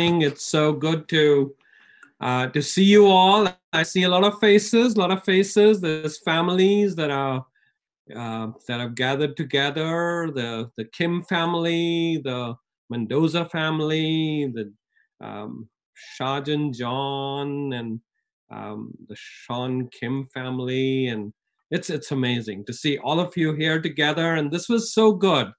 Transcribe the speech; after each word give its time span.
It's 0.00 0.44
so 0.44 0.72
good 0.72 1.08
to 1.08 1.56
uh, 2.20 2.46
to 2.50 2.62
see 2.62 2.84
you 2.84 3.08
all. 3.08 3.48
I 3.72 3.82
see 3.82 4.04
a 4.04 4.08
lot 4.08 4.22
of 4.22 4.38
faces, 4.38 4.94
a 4.94 4.98
lot 4.98 5.10
of 5.10 5.24
faces. 5.24 5.80
There's 5.80 6.20
families 6.20 6.94
that 6.94 7.10
are 7.10 7.44
uh, 8.14 8.52
that 8.68 8.78
have 8.78 8.94
gathered 8.94 9.36
together. 9.36 10.30
The 10.32 10.70
the 10.76 10.84
Kim 10.84 11.24
family, 11.24 12.20
the 12.22 12.54
Mendoza 12.88 13.46
family, 13.46 14.52
the 14.54 14.72
um, 15.20 15.68
Shajan 16.16 16.72
John, 16.72 17.72
and 17.72 18.00
um, 18.52 18.92
the 19.08 19.16
Sean 19.16 19.88
Kim 19.88 20.28
family, 20.32 21.08
and 21.08 21.32
it's 21.72 21.90
it's 21.90 22.12
amazing 22.12 22.66
to 22.66 22.72
see 22.72 22.98
all 22.98 23.18
of 23.18 23.36
you 23.36 23.52
here 23.52 23.82
together. 23.82 24.34
And 24.34 24.52
this 24.52 24.68
was 24.68 24.94
so 24.94 25.10
good. 25.10 25.50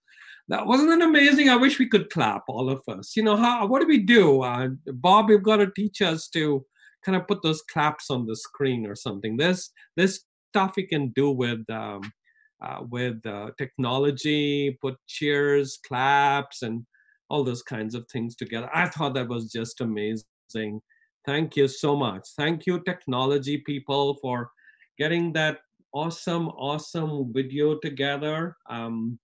That 0.49 0.65
wasn't 0.65 0.89
it 0.89 1.05
amazing? 1.05 1.49
I 1.49 1.55
wish 1.55 1.77
we 1.77 1.87
could 1.87 2.09
clap, 2.09 2.43
all 2.47 2.69
of 2.69 2.81
us. 2.87 3.15
You 3.15 3.23
know, 3.23 3.37
how 3.37 3.67
what 3.67 3.81
do 3.81 3.87
we 3.87 3.99
do? 3.99 4.41
Uh, 4.41 4.69
Bob, 4.87 5.29
you've 5.29 5.43
got 5.43 5.57
to 5.57 5.71
teach 5.75 6.01
us 6.01 6.27
to 6.29 6.65
kind 7.05 7.15
of 7.15 7.27
put 7.27 7.43
those 7.43 7.61
claps 7.71 8.09
on 8.09 8.25
the 8.25 8.35
screen 8.35 8.85
or 8.87 8.95
something. 8.95 9.37
This 9.37 9.71
this 9.95 10.25
stuff 10.49 10.73
you 10.75 10.87
can 10.87 11.09
do 11.09 11.29
with 11.29 11.69
um, 11.69 12.01
uh, 12.65 12.79
with 12.89 13.23
uh, 13.25 13.51
technology, 13.59 14.77
put 14.81 14.95
cheers, 15.07 15.79
claps, 15.87 16.63
and 16.63 16.83
all 17.29 17.43
those 17.43 17.61
kinds 17.61 17.93
of 17.93 18.07
things 18.11 18.35
together. 18.35 18.69
I 18.73 18.89
thought 18.89 19.13
that 19.13 19.29
was 19.29 19.51
just 19.51 19.81
amazing. 19.81 20.81
Thank 21.25 21.55
you 21.57 21.67
so 21.67 21.95
much. 21.95 22.27
Thank 22.35 22.65
you, 22.65 22.81
technology 22.83 23.59
people, 23.59 24.17
for 24.21 24.49
getting 24.97 25.31
that 25.33 25.59
awesome, 25.93 26.49
awesome 26.49 27.31
video 27.33 27.77
together. 27.77 28.55
Um, 28.67 29.19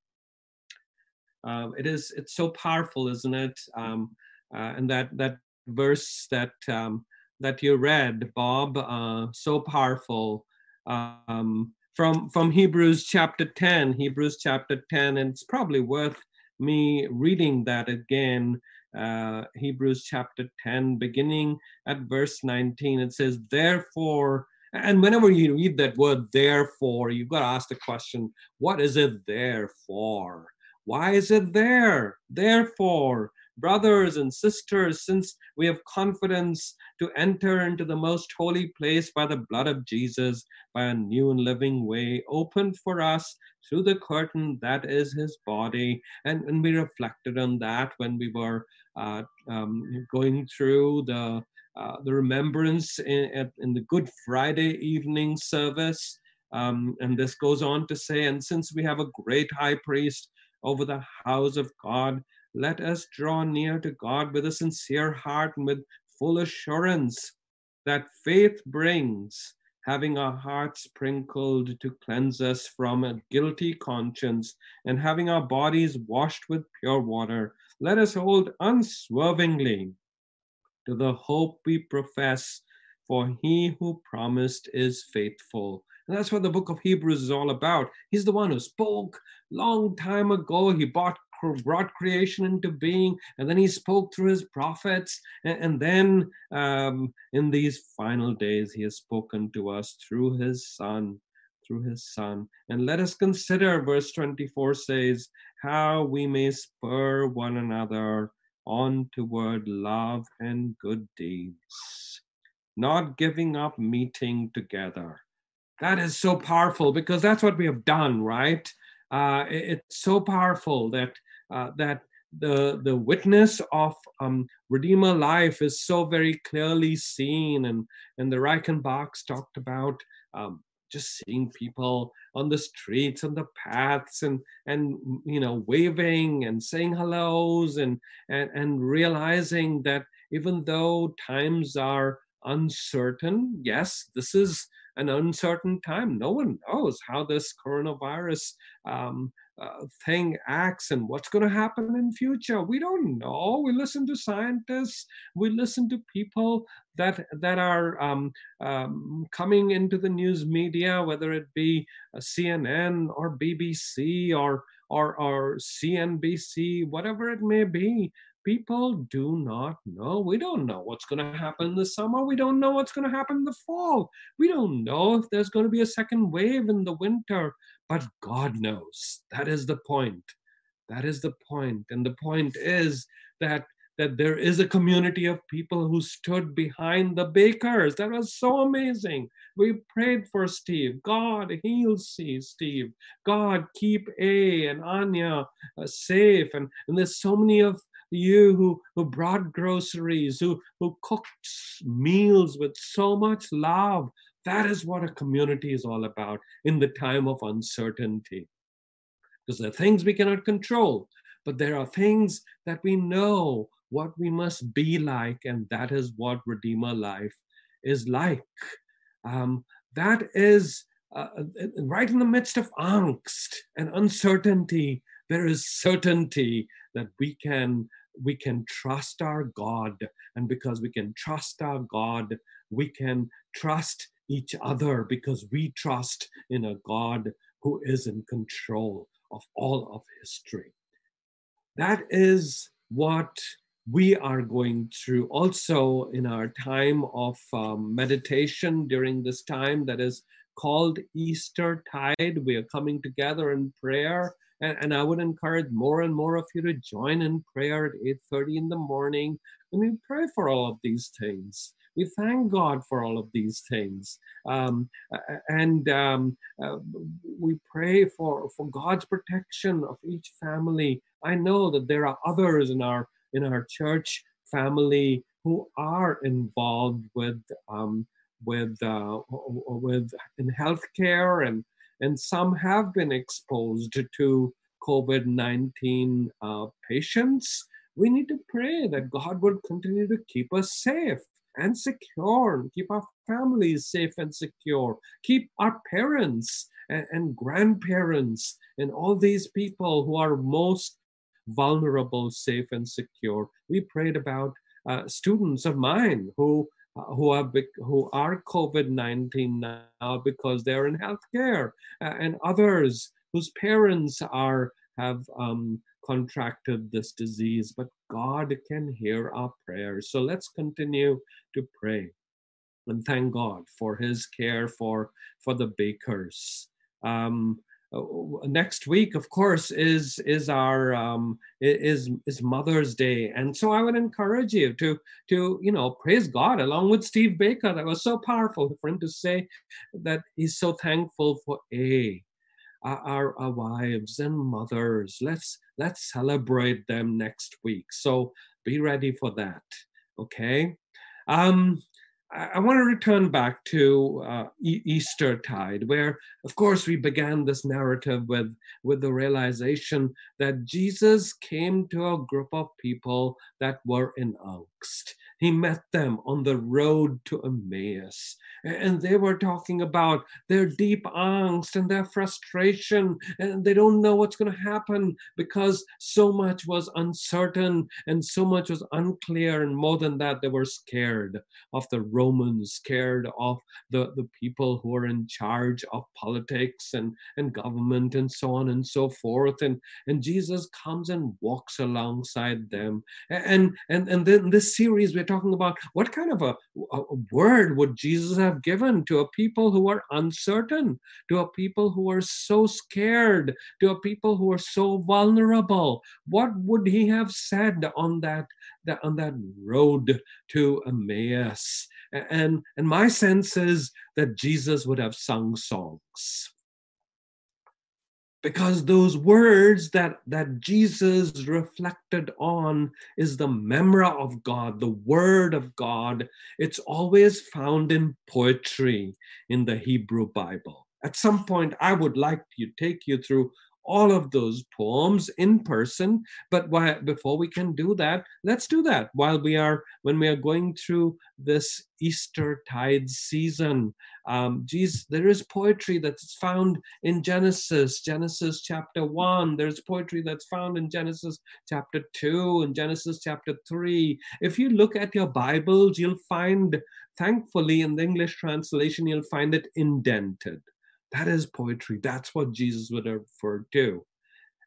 um, 1.46 1.74
it 1.78 1.88
is 1.88 2.12
it's 2.18 2.36
so 2.36 2.50
powerful 2.50 3.08
isn't 3.08 3.34
it? 3.34 3.60
Um, 3.76 4.16
uh, 4.54 4.74
and 4.78 4.90
that 4.90 5.16
that 5.18 5.38
verse 5.68 6.28
that 6.32 6.52
um, 6.68 7.06
that 7.40 7.62
you 7.62 7.76
read 7.76 8.34
bob 8.36 8.78
uh, 8.78 9.28
so 9.32 9.60
powerful. 9.60 10.46
Um, 10.88 11.74
from 11.96 12.30
from 12.30 12.52
hebrews 12.52 13.06
chapter 13.06 13.46
10 13.46 13.94
hebrews 13.94 14.38
chapter 14.40 14.84
10 14.90 15.18
and 15.18 15.32
it's 15.32 15.44
probably 15.44 15.80
worth 15.80 16.18
me 16.60 17.08
reading 17.10 17.64
that 17.64 17.90
again. 17.90 18.62
Uh, 18.98 19.44
hebrews 19.56 20.04
chapter 20.04 20.46
10 20.64 20.98
beginning 20.98 21.58
at 21.88 22.00
verse 22.02 22.44
19 22.44 23.00
it 23.00 23.14
says 23.14 23.40
therefore 23.52 24.48
and 24.74 25.02
whenever 25.02 25.30
you 25.30 25.54
read 25.54 25.78
that 25.78 25.98
word 25.98 26.26
therefore 26.32 27.10
you've 27.10 27.28
got 27.28 27.40
to 27.40 27.46
ask 27.46 27.68
the 27.68 27.76
question 27.76 28.34
what 28.60 28.80
is 28.80 28.96
it 28.96 29.26
there 29.28 29.70
for 29.86 30.48
why 30.86 31.12
is 31.12 31.32
it 31.32 31.54
there? 31.54 32.18
Therefore, 32.30 33.32
brothers 33.58 34.18
and 34.18 34.34
sisters, 34.34 35.06
since 35.06 35.36
we 35.58 35.66
have 35.66 35.84
confidence 35.86 36.76
to 37.00 37.10
enter 37.16 37.62
into 37.62 37.86
the 37.86 37.96
most 37.96 38.34
holy 38.38 38.68
place 38.78 39.12
by 39.16 39.26
the 39.26 39.44
blood 39.50 39.68
of 39.68 39.86
Jesus, 39.86 40.46
by 40.74 40.86
a 40.86 40.94
new 40.94 41.32
and 41.32 41.40
living 41.40 41.86
way 41.86 42.24
opened 42.30 42.78
for 42.84 43.02
us 43.02 43.36
through 43.68 43.84
the 43.84 43.96
curtain 43.96 44.60
that 44.62 44.86
is 44.86 45.14
his 45.14 45.38
body. 45.46 46.02
And, 46.26 46.44
and 46.46 46.64
we 46.64 46.76
reflected 46.76 47.38
on 47.38 47.58
that 47.60 47.94
when 47.98 48.18
we 48.18 48.32
were 48.32 48.66
uh, 48.96 49.24
um, 49.50 50.08
going 50.14 50.48
through 50.56 51.04
the, 51.08 51.42
uh, 51.76 51.96
the 52.04 52.14
remembrance 52.14 53.00
in, 53.00 53.52
in 53.58 53.74
the 53.74 53.86
Good 53.88 54.10
Friday 54.26 54.78
evening 54.86 55.36
service. 55.38 56.20
Um, 56.54 56.96
and 57.00 57.18
this 57.18 57.36
goes 57.36 57.62
on 57.62 57.88
to 57.88 57.96
say, 57.96 58.26
and 58.26 58.42
since 58.42 58.74
we 58.74 58.84
have 58.84 59.00
a 59.00 59.12
great 59.24 59.50
high 59.58 59.76
priest 59.84 60.30
over 60.66 60.84
the 60.84 61.04
house 61.24 61.56
of 61.56 61.72
God. 61.82 62.24
Let 62.54 62.82
us 62.82 63.08
draw 63.14 63.44
near 63.44 63.80
to 63.80 63.92
God 63.92 64.34
with 64.34 64.46
a 64.46 64.52
sincere 64.52 65.14
heart 65.14 65.56
and 65.58 65.66
with 65.66 65.84
full 66.18 66.40
assurance 66.40 67.34
that 67.86 68.08
faith 68.24 68.60
brings, 68.66 69.54
having 69.86 70.18
our 70.18 70.36
hearts 70.36 70.84
sprinkled 70.84 71.80
to 71.80 71.96
cleanse 72.04 72.42
us 72.42 72.68
from 72.68 73.04
a 73.04 73.22
guilty 73.30 73.76
conscience, 73.76 74.56
and 74.86 75.00
having 75.00 75.30
our 75.30 75.46
bodies 75.46 75.98
washed 76.08 76.50
with 76.50 76.66
pure 76.80 77.00
water. 77.00 77.54
Let 77.80 77.98
us 78.00 78.16
hold 78.16 78.52
unswervingly 78.60 79.94
to 80.88 80.96
the 80.96 81.14
hope 81.14 81.60
we 81.66 81.80
profess, 81.80 82.62
for 83.08 83.38
he 83.42 83.76
who 83.80 84.02
promised 84.10 84.70
is 84.74 85.06
faithful. 85.14 85.84
And 86.08 86.16
that's 86.16 86.32
what 86.32 86.44
the 86.44 86.50
book 86.50 86.70
of 86.70 86.80
Hebrews 86.82 87.24
is 87.24 87.32
all 87.32 87.50
about. 87.50 87.90
He's 88.12 88.26
the 88.26 88.32
one 88.32 88.52
who 88.52 88.60
spoke 88.60 89.20
long 89.52 89.96
time 89.96 90.32
ago. 90.32 90.72
He 90.72 90.86
brought, 90.86 91.18
brought 91.64 91.94
creation 91.96 92.46
into 92.46 92.72
being, 92.72 93.18
and 93.38 93.50
then 93.50 93.58
he 93.58 93.68
spoke 93.68 94.14
through 94.14 94.30
his 94.30 94.44
prophets. 94.44 95.20
And, 95.44 95.64
and 95.64 95.80
then 95.80 96.32
um, 96.52 97.14
in 97.34 97.50
these 97.50 97.86
final 97.98 98.34
days, 98.34 98.72
he 98.72 98.84
has 98.84 98.98
spoken 98.98 99.52
to 99.54 99.70
us 99.70 99.98
through 100.08 100.38
his 100.38 100.70
son. 100.70 101.20
Through 101.66 101.84
his 101.84 102.14
son. 102.14 102.48
And 102.70 102.86
let 102.86 103.00
us 103.00 103.16
consider, 103.16 103.82
verse 103.82 104.12
24 104.12 104.76
says, 104.76 105.30
how 105.64 106.04
we 106.04 106.28
may 106.28 106.52
spur 106.52 107.26
one 107.26 107.58
another 107.58 108.30
on 108.68 109.10
toward 109.16 109.68
love 109.68 110.28
and 110.40 110.76
good 110.80 111.08
deeds, 111.18 112.22
not 112.78 113.18
giving 113.18 113.56
up 113.56 113.80
meeting 113.80 114.52
together 114.54 115.20
that 115.82 116.00
is 116.00 116.18
so 116.18 116.36
powerful 116.36 116.92
because 116.92 117.22
that's 117.22 117.44
what 117.44 117.58
we 117.58 117.66
have 117.66 117.86
done, 117.86 118.22
right? 118.22 118.72
Uh, 119.12 119.46
it, 119.50 119.80
it's 119.80 120.02
so 120.02 120.20
powerful 120.20 120.90
that 120.92 121.14
uh, 121.54 121.72
that 121.78 122.02
the 122.40 122.82
the 122.84 122.96
witness 122.96 123.62
of 123.72 123.96
um, 124.20 124.48
Redeemer 124.70 125.14
life 125.14 125.62
is 125.62 125.82
so 125.82 126.06
very 126.06 126.36
clearly 126.46 126.96
seen, 126.96 127.66
and 127.66 127.86
and 128.18 128.32
the 128.32 128.38
Reichenbachs 128.38 129.26
talked 129.28 129.58
about 129.58 130.02
um, 130.34 130.64
just 130.92 131.22
seeing 131.26 131.52
people 131.52 132.12
on 132.36 132.50
the 132.50 132.58
streets 132.58 133.24
and 133.24 133.36
the 133.36 133.46
paths 133.56 134.24
and 134.24 134.40
and 134.66 134.98
you 135.26 135.40
know 135.40 135.64
waving 135.68 136.46
and 136.46 136.62
saying 136.62 136.96
hellos 136.96 137.78
and 137.78 138.00
and 138.30 138.50
and 138.54 138.82
realizing 138.82 139.82
that 139.84 140.06
even 140.32 140.64
though 140.64 141.14
times 141.28 141.76
are 141.76 142.20
uncertain 142.46 143.60
yes 143.64 144.10
this 144.16 144.36
is 144.36 144.68
an 144.98 145.10
uncertain 145.10 145.82
time. 145.82 146.18
No 146.18 146.32
one 146.32 146.58
knows 146.68 146.98
how 147.06 147.24
this 147.26 147.54
coronavirus 147.66 148.54
um, 148.86 149.32
uh, 149.62 149.86
thing 150.06 150.38
acts 150.48 150.92
and 150.92 151.08
what's 151.08 151.30
going 151.30 151.44
to 151.44 151.54
happen 151.54 151.96
in 151.96 152.12
future. 152.12 152.62
We 152.62 152.80
don't 152.80 153.18
know. 153.18 153.62
We 153.66 153.74
listen 153.74 154.06
to 154.08 154.16
scientists. 154.16 155.06
We 155.34 155.50
listen 155.50 155.90
to 155.90 156.04
people 156.12 156.66
that 156.98 157.26
that 157.40 157.60
are 157.60 158.02
um, 158.02 158.32
um, 158.62 159.26
coming 159.32 159.72
into 159.72 159.98
the 159.98 160.10
news 160.10 160.46
media, 160.46 161.04
whether 161.04 161.34
it 161.34 161.48
be 161.54 161.86
CNN 162.18 163.08
or 163.16 163.38
BBC 163.38 164.38
or 164.38 164.64
or, 164.90 165.20
or 165.20 165.58
CNBC, 165.58 166.88
whatever 166.88 167.32
it 167.32 167.42
may 167.42 167.64
be, 167.64 168.12
people 168.46 168.94
do 169.10 169.40
not 169.40 169.78
know. 169.86 170.20
We 170.20 170.38
don't 170.38 170.66
know 170.66 170.82
what's 170.82 171.06
going 171.06 171.20
to 171.20 171.38
happen 171.38 171.68
in 171.68 171.76
the 171.76 171.86
summer. 171.86 172.24
We 172.24 172.36
don't 172.36 172.60
know 172.60 172.72
what's 172.72 172.92
going 172.92 173.10
to 173.10 173.16
happen 173.16 173.38
in 173.38 173.44
the 173.44 173.56
fall. 173.66 174.10
We 174.40 174.48
don't 174.48 174.84
know 174.84 175.16
if 175.16 175.26
there's 175.32 175.50
going 175.50 175.66
to 175.66 175.72
be 175.72 175.82
a 175.82 175.86
second 175.86 176.32
wave 176.32 176.70
in 176.70 176.84
the 176.84 176.94
winter, 176.94 177.54
but 177.90 178.06
God 178.22 178.58
knows. 178.58 179.22
That 179.32 179.48
is 179.48 179.66
the 179.66 179.78
point. 179.88 180.24
That 180.88 181.04
is 181.04 181.20
the 181.22 181.34
point. 181.50 181.86
And 181.90 182.06
the 182.06 182.16
point 182.22 182.56
is 182.56 183.06
that 183.42 183.66
that 183.98 184.18
there 184.18 184.38
is 184.38 184.60
a 184.60 184.68
community 184.68 185.26
of 185.26 185.48
people 185.48 185.88
who 185.88 186.02
stood 186.02 186.54
behind 186.54 187.16
the 187.16 187.26
bakers. 187.26 187.96
That 187.96 188.12
was 188.12 188.38
so 188.38 188.62
amazing. 188.62 189.30
We 189.56 189.82
prayed 189.88 190.28
for 190.28 190.48
Steve. 190.48 191.02
God 191.04 191.54
heal 191.64 191.98
Steve. 191.98 192.92
God 193.26 193.66
keep 193.76 194.10
A 194.20 194.68
and 194.68 194.84
Anya 194.84 195.48
uh, 195.78 195.88
safe. 195.88 196.50
And, 196.54 196.68
and 196.88 196.98
there's 196.98 197.22
so 197.22 197.38
many 197.38 197.62
of 197.62 197.82
you 198.12 198.56
who, 198.56 198.82
who 198.96 199.06
brought 199.06 199.52
groceries, 199.52 200.40
who, 200.40 200.62
who 200.80 200.98
cooked 201.02 201.28
meals 201.84 202.58
with 202.58 202.76
so 202.76 203.16
much 203.16 203.48
love. 203.52 204.10
That 204.46 204.66
is 204.68 204.86
what 204.86 205.04
a 205.04 205.14
community 205.14 205.74
is 205.74 205.86
all 205.86 206.06
about 206.06 206.40
in 206.66 206.80
the 206.80 206.88
time 206.90 207.28
of 207.28 207.40
uncertainty. 207.42 208.48
Because 209.46 209.60
there 209.60 209.70
are 209.70 209.74
things 209.74 210.06
we 210.06 210.14
cannot 210.14 210.46
control, 210.46 211.08
but 211.46 211.58
there 211.58 211.78
are 211.78 211.86
things 211.86 212.42
that 212.66 212.80
we 212.84 212.96
know 212.96 213.70
what 213.90 214.18
we 214.18 214.30
must 214.30 214.74
be 214.74 214.98
like, 214.98 215.40
and 215.46 215.68
that 215.70 215.92
is 215.92 216.14
what 216.18 216.42
Redeemer 216.46 216.94
life 216.94 217.36
is 217.84 218.08
like. 218.08 218.44
Um, 219.24 219.64
that 219.94 220.30
is 220.34 220.84
uh, 221.16 221.28
uh 221.38 221.68
right 221.84 222.10
in 222.10 222.20
the 222.20 222.26
midst 222.26 222.58
of 222.58 222.70
angst 222.80 223.56
and 223.78 223.90
uncertainty, 223.94 225.04
there 225.30 225.48
is 225.48 225.68
certainty 225.68 226.68
that 226.94 227.08
we 227.20 227.36
can 227.36 227.90
we 228.24 228.36
can 228.36 228.66
trust 228.68 229.22
our 229.22 229.44
God. 229.44 229.98
And 230.36 230.48
because 230.48 230.82
we 230.82 230.90
can 230.90 231.14
trust 231.18 231.62
our 231.62 231.80
God, 231.80 232.38
we 232.70 232.90
can 232.90 233.30
trust 233.56 234.08
each 234.30 234.56
other 234.62 235.04
because 235.04 235.46
we 235.52 235.74
trust 235.76 236.28
in 236.50 236.66
a 236.66 236.76
God 236.88 237.32
who 237.62 237.82
is 237.84 238.08
in 238.08 238.24
control 238.30 239.08
of 239.32 239.42
all 239.56 239.94
of 239.94 240.02
history. 240.22 240.72
That 241.78 242.04
is 242.10 242.70
what 242.90 243.38
we 243.92 244.16
are 244.16 244.42
going 244.42 244.90
through 245.04 245.28
also 245.28 246.10
in 246.14 246.26
our 246.26 246.52
time 246.64 247.04
of 247.14 247.38
um, 247.54 247.94
meditation 247.94 248.88
during 248.88 249.22
this 249.22 249.44
time 249.44 249.86
that 249.86 250.00
is 250.00 250.24
called 250.58 251.00
Easter 251.14 251.84
Tide. 251.92 252.40
We 252.46 252.56
are 252.56 252.64
coming 252.64 253.02
together 253.02 253.52
in 253.52 253.74
prayer. 253.82 254.34
And, 254.62 254.78
and 254.82 254.94
I 254.94 255.04
would 255.04 255.20
encourage 255.20 255.72
more 255.72 256.02
and 256.02 256.14
more 256.14 256.36
of 256.36 256.46
you 256.54 256.62
to 256.64 256.74
join 256.74 257.22
in 257.22 257.44
prayer 257.54 257.86
at 257.86 257.94
8:30 258.34 258.58
in 258.58 258.70
the 258.70 258.78
morning. 258.78 259.40
And 259.72 259.82
we 259.82 259.92
pray 260.08 260.28
for 260.34 260.50
all 260.50 260.70
of 260.70 260.78
these 260.84 261.12
things. 261.20 261.74
We 261.96 262.10
thank 262.18 262.52
God 262.52 262.82
for 262.88 263.04
all 263.04 263.18
of 263.18 263.30
these 263.34 263.64
things. 263.70 264.20
Um, 264.46 264.90
and 265.48 265.88
um, 265.90 266.38
uh, 266.62 266.78
we 267.40 267.58
pray 267.72 268.06
for, 268.06 268.50
for 268.56 268.70
God's 268.70 269.06
protection 269.06 269.84
of 269.84 269.98
each 270.04 270.34
family. 270.42 271.02
I 271.24 271.36
know 271.36 271.72
that 271.72 271.88
there 271.88 272.06
are 272.06 272.18
others 272.26 272.70
in 272.70 272.82
our 272.82 273.08
in 273.34 273.44
our 273.44 273.66
church 273.70 274.24
family 274.52 275.24
who 275.44 275.68
are 275.78 276.20
involved 276.24 277.06
with 277.16 277.42
um, 277.70 278.06
with 278.46 278.78
uh, 278.84 279.20
with 279.30 280.12
in 280.38 280.52
healthcare 280.60 281.48
and 281.48 281.64
and 282.02 282.20
some 282.20 282.56
have 282.56 282.94
been 282.94 283.12
exposed 283.12 283.98
to 284.18 284.54
COVID 284.82 285.26
nineteen 285.26 286.30
uh, 286.42 286.68
patients. 286.90 287.66
We 287.96 288.10
need 288.10 288.28
to 288.28 288.40
pray 288.50 288.88
that 288.88 289.10
God 289.10 289.42
would 289.42 289.64
continue 289.66 290.08
to 290.08 290.18
keep 290.28 290.54
us 290.54 290.74
safe 290.74 291.20
and 291.58 291.78
secure, 291.78 292.60
and 292.60 292.74
keep 292.74 292.92
our 292.92 293.04
families 293.26 293.88
safe 293.88 294.14
and 294.18 294.36
secure, 294.36 294.98
keep 295.24 295.50
our 295.58 295.82
parents 295.90 296.68
and, 296.90 297.06
and 297.12 297.36
grandparents 297.36 298.58
and 298.78 298.92
all 298.92 299.16
these 299.16 299.48
people 299.48 300.06
who 300.06 300.18
are 300.18 300.36
most 300.36 300.98
vulnerable, 301.48 302.30
safe, 302.30 302.66
and 302.72 302.88
secure. 302.88 303.48
We 303.70 303.82
prayed 303.82 304.18
about 304.18 304.54
uh, 304.90 305.08
students 305.08 305.66
of 305.66 305.78
mine 305.78 306.32
who 306.38 306.68
who 306.96 307.30
are 307.30 307.52
who 307.78 308.10
are 308.14 308.44
COVID 308.48 308.90
nineteen 308.90 309.60
now 309.60 310.22
because 310.24 310.64
they're 310.64 310.88
in 310.88 310.98
healthcare, 310.98 311.72
and 312.02 312.38
others 312.44 313.12
whose 313.34 313.52
parents 313.60 314.22
are 314.22 314.72
have 314.98 315.24
um, 315.38 315.82
contracted 316.06 316.92
this 316.92 317.12
disease. 317.12 317.74
But 317.76 317.88
God 318.10 318.56
can 318.68 318.94
hear 318.94 319.32
our 319.36 319.52
prayers, 319.66 320.12
so 320.12 320.22
let's 320.22 320.48
continue 320.50 321.20
to 321.54 321.68
pray 321.80 322.12
and 322.88 323.04
thank 323.04 323.34
God 323.34 323.64
for 323.78 323.96
His 323.96 324.26
care 324.28 324.68
for 324.68 325.12
for 325.44 325.54
the 325.54 325.74
bakers. 325.78 326.70
Um, 327.04 327.60
next 328.44 328.88
week, 328.88 329.16
of 329.16 329.30
course, 329.30 329.72
is 329.72 330.20
is 330.20 330.50
our 330.50 330.94
um, 330.94 331.40
is 331.62 332.10
is 332.26 332.42
Mother's 332.42 332.96
Day, 332.96 333.30
and 333.30 333.56
so 333.56 333.72
I 333.72 333.82
would 333.82 333.96
encourage 333.96 334.54
you 334.54 334.74
to 334.74 334.98
to 335.30 335.60
you 335.62 335.72
know 335.72 335.92
praise 335.92 336.28
God 336.28 336.60
along 336.60 336.90
with 336.90 337.04
Steve 337.04 337.38
Baker. 337.38 337.74
That 337.74 337.86
was 337.86 338.04
so 338.04 338.18
powerful 338.18 338.78
for 338.80 338.90
him 338.90 339.00
to 339.00 339.08
say 339.08 339.48
that 339.94 340.22
he's 340.36 340.58
so 340.58 340.74
thankful 340.74 341.40
for 341.46 341.60
a 341.74 342.24
our, 342.84 343.38
our 343.40 343.52
wives 343.52 344.20
and 344.20 344.38
mothers. 344.38 345.18
Let's 345.22 345.58
let's 345.78 346.12
celebrate 346.12 346.86
them 346.88 347.18
next 347.18 347.58
week. 347.64 347.86
So 347.92 348.34
be 348.64 348.80
ready 348.80 349.12
for 349.12 349.32
that. 349.36 349.64
Okay. 350.20 350.76
Um, 351.28 351.82
I, 352.36 352.60
want 352.60 352.78
to 352.78 352.84
return 352.84 353.30
back 353.30 353.64
to 353.66 354.24
uh, 354.28 354.46
Easter 354.62 355.38
tide, 355.38 355.88
where, 355.88 356.20
of 356.44 356.56
course, 356.56 356.86
we 356.86 356.98
began 356.98 357.46
this 357.46 357.64
narrative 357.64 358.28
with, 358.28 358.54
with 358.84 359.02
the 359.02 359.14
realization 359.14 360.14
that 360.40 360.66
Jesus 360.66 361.34
came 361.34 361.88
to 361.90 362.14
a 362.14 362.26
group 362.28 362.50
of 362.52 362.68
people 362.78 363.38
that 363.60 363.80
were 363.86 364.14
in 364.18 364.34
angst. 364.34 365.14
He 365.38 365.52
met 365.52 365.82
them 365.92 366.20
on 366.26 366.44
the 366.44 366.58
road 366.58 367.20
to 367.26 367.42
Emmaus, 367.44 368.38
and 368.64 369.02
they 369.02 369.18
were 369.18 369.38
talking 369.38 369.82
about 369.82 370.24
their 370.48 370.66
deep 370.66 371.04
angst 371.06 371.76
and 371.76 371.90
their 371.90 372.06
frustration, 372.06 373.18
and 373.40 373.64
they 373.64 373.74
don't 373.74 374.02
know 374.02 374.16
what's 374.16 374.38
going 374.38 374.52
to 374.52 374.58
happen 374.58 375.16
because 375.36 375.84
so 376.00 376.32
much 376.32 376.66
was 376.68 376.90
uncertain 376.96 377.88
and 378.08 378.24
so 378.24 378.46
much 378.46 378.70
was 378.70 378.86
unclear, 378.94 379.64
and 379.64 379.76
more 379.76 379.98
than 379.98 380.18
that, 380.20 380.42
they 380.42 380.48
were 380.48 380.66
scared 380.66 381.40
of 381.74 381.86
the 381.92 382.02
Romans, 382.02 382.74
scared 382.74 383.28
of 383.38 383.58
the, 383.90 384.14
the 384.16 384.28
people 384.40 384.80
who 384.82 384.96
are 384.96 385.06
in 385.06 385.28
charge 385.28 385.84
of 385.92 386.04
politics 386.16 386.94
and, 386.94 387.14
and 387.38 387.54
government 387.54 388.16
and 388.16 388.32
so 388.32 388.54
on 388.54 388.70
and 388.70 388.86
so 388.86 389.10
forth. 389.10 389.62
And, 389.62 389.80
and 390.08 390.22
Jesus 390.22 390.70
comes 390.84 391.10
and 391.10 391.34
walks 391.42 391.80
alongside 391.80 392.70
them. 392.70 393.04
And, 393.30 393.76
and, 393.90 394.08
and 394.08 394.26
then 394.26 394.50
this 394.50 394.78
series, 394.78 395.16
we're 395.16 395.25
talking 395.26 395.54
about 395.54 395.78
what 395.94 396.12
kind 396.12 396.32
of 396.32 396.42
a, 396.42 396.56
a 396.92 397.02
word 397.32 397.78
would 397.78 397.96
Jesus 397.96 398.38
have 398.38 398.62
given 398.62 399.04
to 399.06 399.20
a 399.20 399.30
people 399.30 399.72
who 399.72 399.90
are 399.90 400.04
uncertain, 400.12 401.00
to 401.30 401.40
a 401.40 401.52
people 401.52 401.92
who 401.92 402.10
are 402.10 402.22
so 402.22 402.66
scared, 402.66 403.54
to 403.82 403.92
a 403.92 404.00
people 404.00 404.38
who 404.38 404.52
are 404.52 404.58
so 404.58 405.00
vulnerable. 405.00 406.02
What 406.28 406.52
would 406.58 406.88
he 406.88 407.08
have 407.10 407.32
said 407.32 407.86
on 407.96 408.22
that, 408.22 408.48
that 408.86 409.00
on 409.04 409.16
that 409.18 409.34
road 409.64 410.22
to 410.50 410.84
Emmaus? 410.88 411.88
And, 412.12 412.62
and 412.78 412.88
my 412.88 413.08
sense 413.08 413.58
is 413.58 413.92
that 414.16 414.38
Jesus 414.38 414.86
would 414.86 415.00
have 415.00 415.16
sung 415.16 415.56
songs 415.56 416.55
because 418.46 418.86
those 418.86 419.18
words 419.18 419.90
that 419.90 420.20
that 420.28 420.60
jesus 420.60 421.48
reflected 421.48 422.30
on 422.38 422.92
is 423.18 423.36
the 423.36 423.48
memra 423.48 424.12
of 424.24 424.44
god 424.44 424.80
the 424.80 424.96
word 425.04 425.56
of 425.56 425.76
god. 425.76 426.30
It's 426.60 426.78
always 426.78 427.42
found 427.48 427.92
in 427.92 428.16
poetry 428.30 429.16
in 429.50 429.66
the 429.66 429.78
hebrew 429.78 430.32
bible. 430.32 430.86
At 431.04 431.16
some 431.16 431.46
point 431.46 431.74
i 431.82 431.92
would 431.92 432.18
like 432.18 432.44
to 432.60 432.68
take 432.78 433.08
you 433.08 433.18
through 433.18 433.50
all 433.86 434.12
of 434.12 434.32
those 434.32 434.64
poems 434.76 435.30
in 435.38 435.60
person. 435.60 436.24
But 436.52 436.70
why, 436.70 436.94
before 436.94 437.38
we 437.38 437.48
can 437.48 437.74
do 437.74 437.96
that, 437.96 438.26
let's 438.44 438.68
do 438.68 438.82
that 438.84 439.10
while 439.14 439.40
we 439.40 439.56
are 439.56 439.84
when 440.02 440.20
we 440.20 440.28
are 440.28 440.36
going 440.36 440.76
through 440.76 441.18
this 441.38 441.84
Easter 442.02 442.62
tide 442.68 443.10
season. 443.10 443.94
Um, 444.28 444.64
geez, 444.66 445.06
there 445.10 445.28
is 445.28 445.44
poetry 445.44 446.00
that's 446.00 446.36
found 446.36 446.78
in 447.04 447.24
Genesis, 447.24 448.02
Genesis 448.02 448.62
chapter 448.62 449.06
one. 449.06 449.56
There's 449.56 449.82
poetry 449.82 450.22
that's 450.22 450.46
found 450.46 450.78
in 450.78 450.90
Genesis 450.90 451.40
chapter 451.70 452.02
two 452.14 452.64
and 452.64 452.76
Genesis 452.76 453.20
chapter 453.22 453.54
three. 453.68 454.20
If 454.42 454.60
you 454.60 454.70
look 454.70 454.96
at 454.96 455.16
your 455.16 455.28
Bibles, 455.28 455.98
you'll 455.98 456.18
find, 456.28 456.82
thankfully, 457.18 457.82
in 457.82 457.96
the 457.96 458.04
English 458.04 458.38
translation, 458.38 459.08
you'll 459.08 459.24
find 459.24 459.54
it 459.54 459.68
indented. 459.76 460.62
That 461.16 461.30
is 461.30 461.46
poetry. 461.46 462.00
That's 462.04 462.36
what 462.36 462.52
Jesus 462.52 462.90
would 462.92 463.06
refer 463.06 463.66
to. 463.72 464.06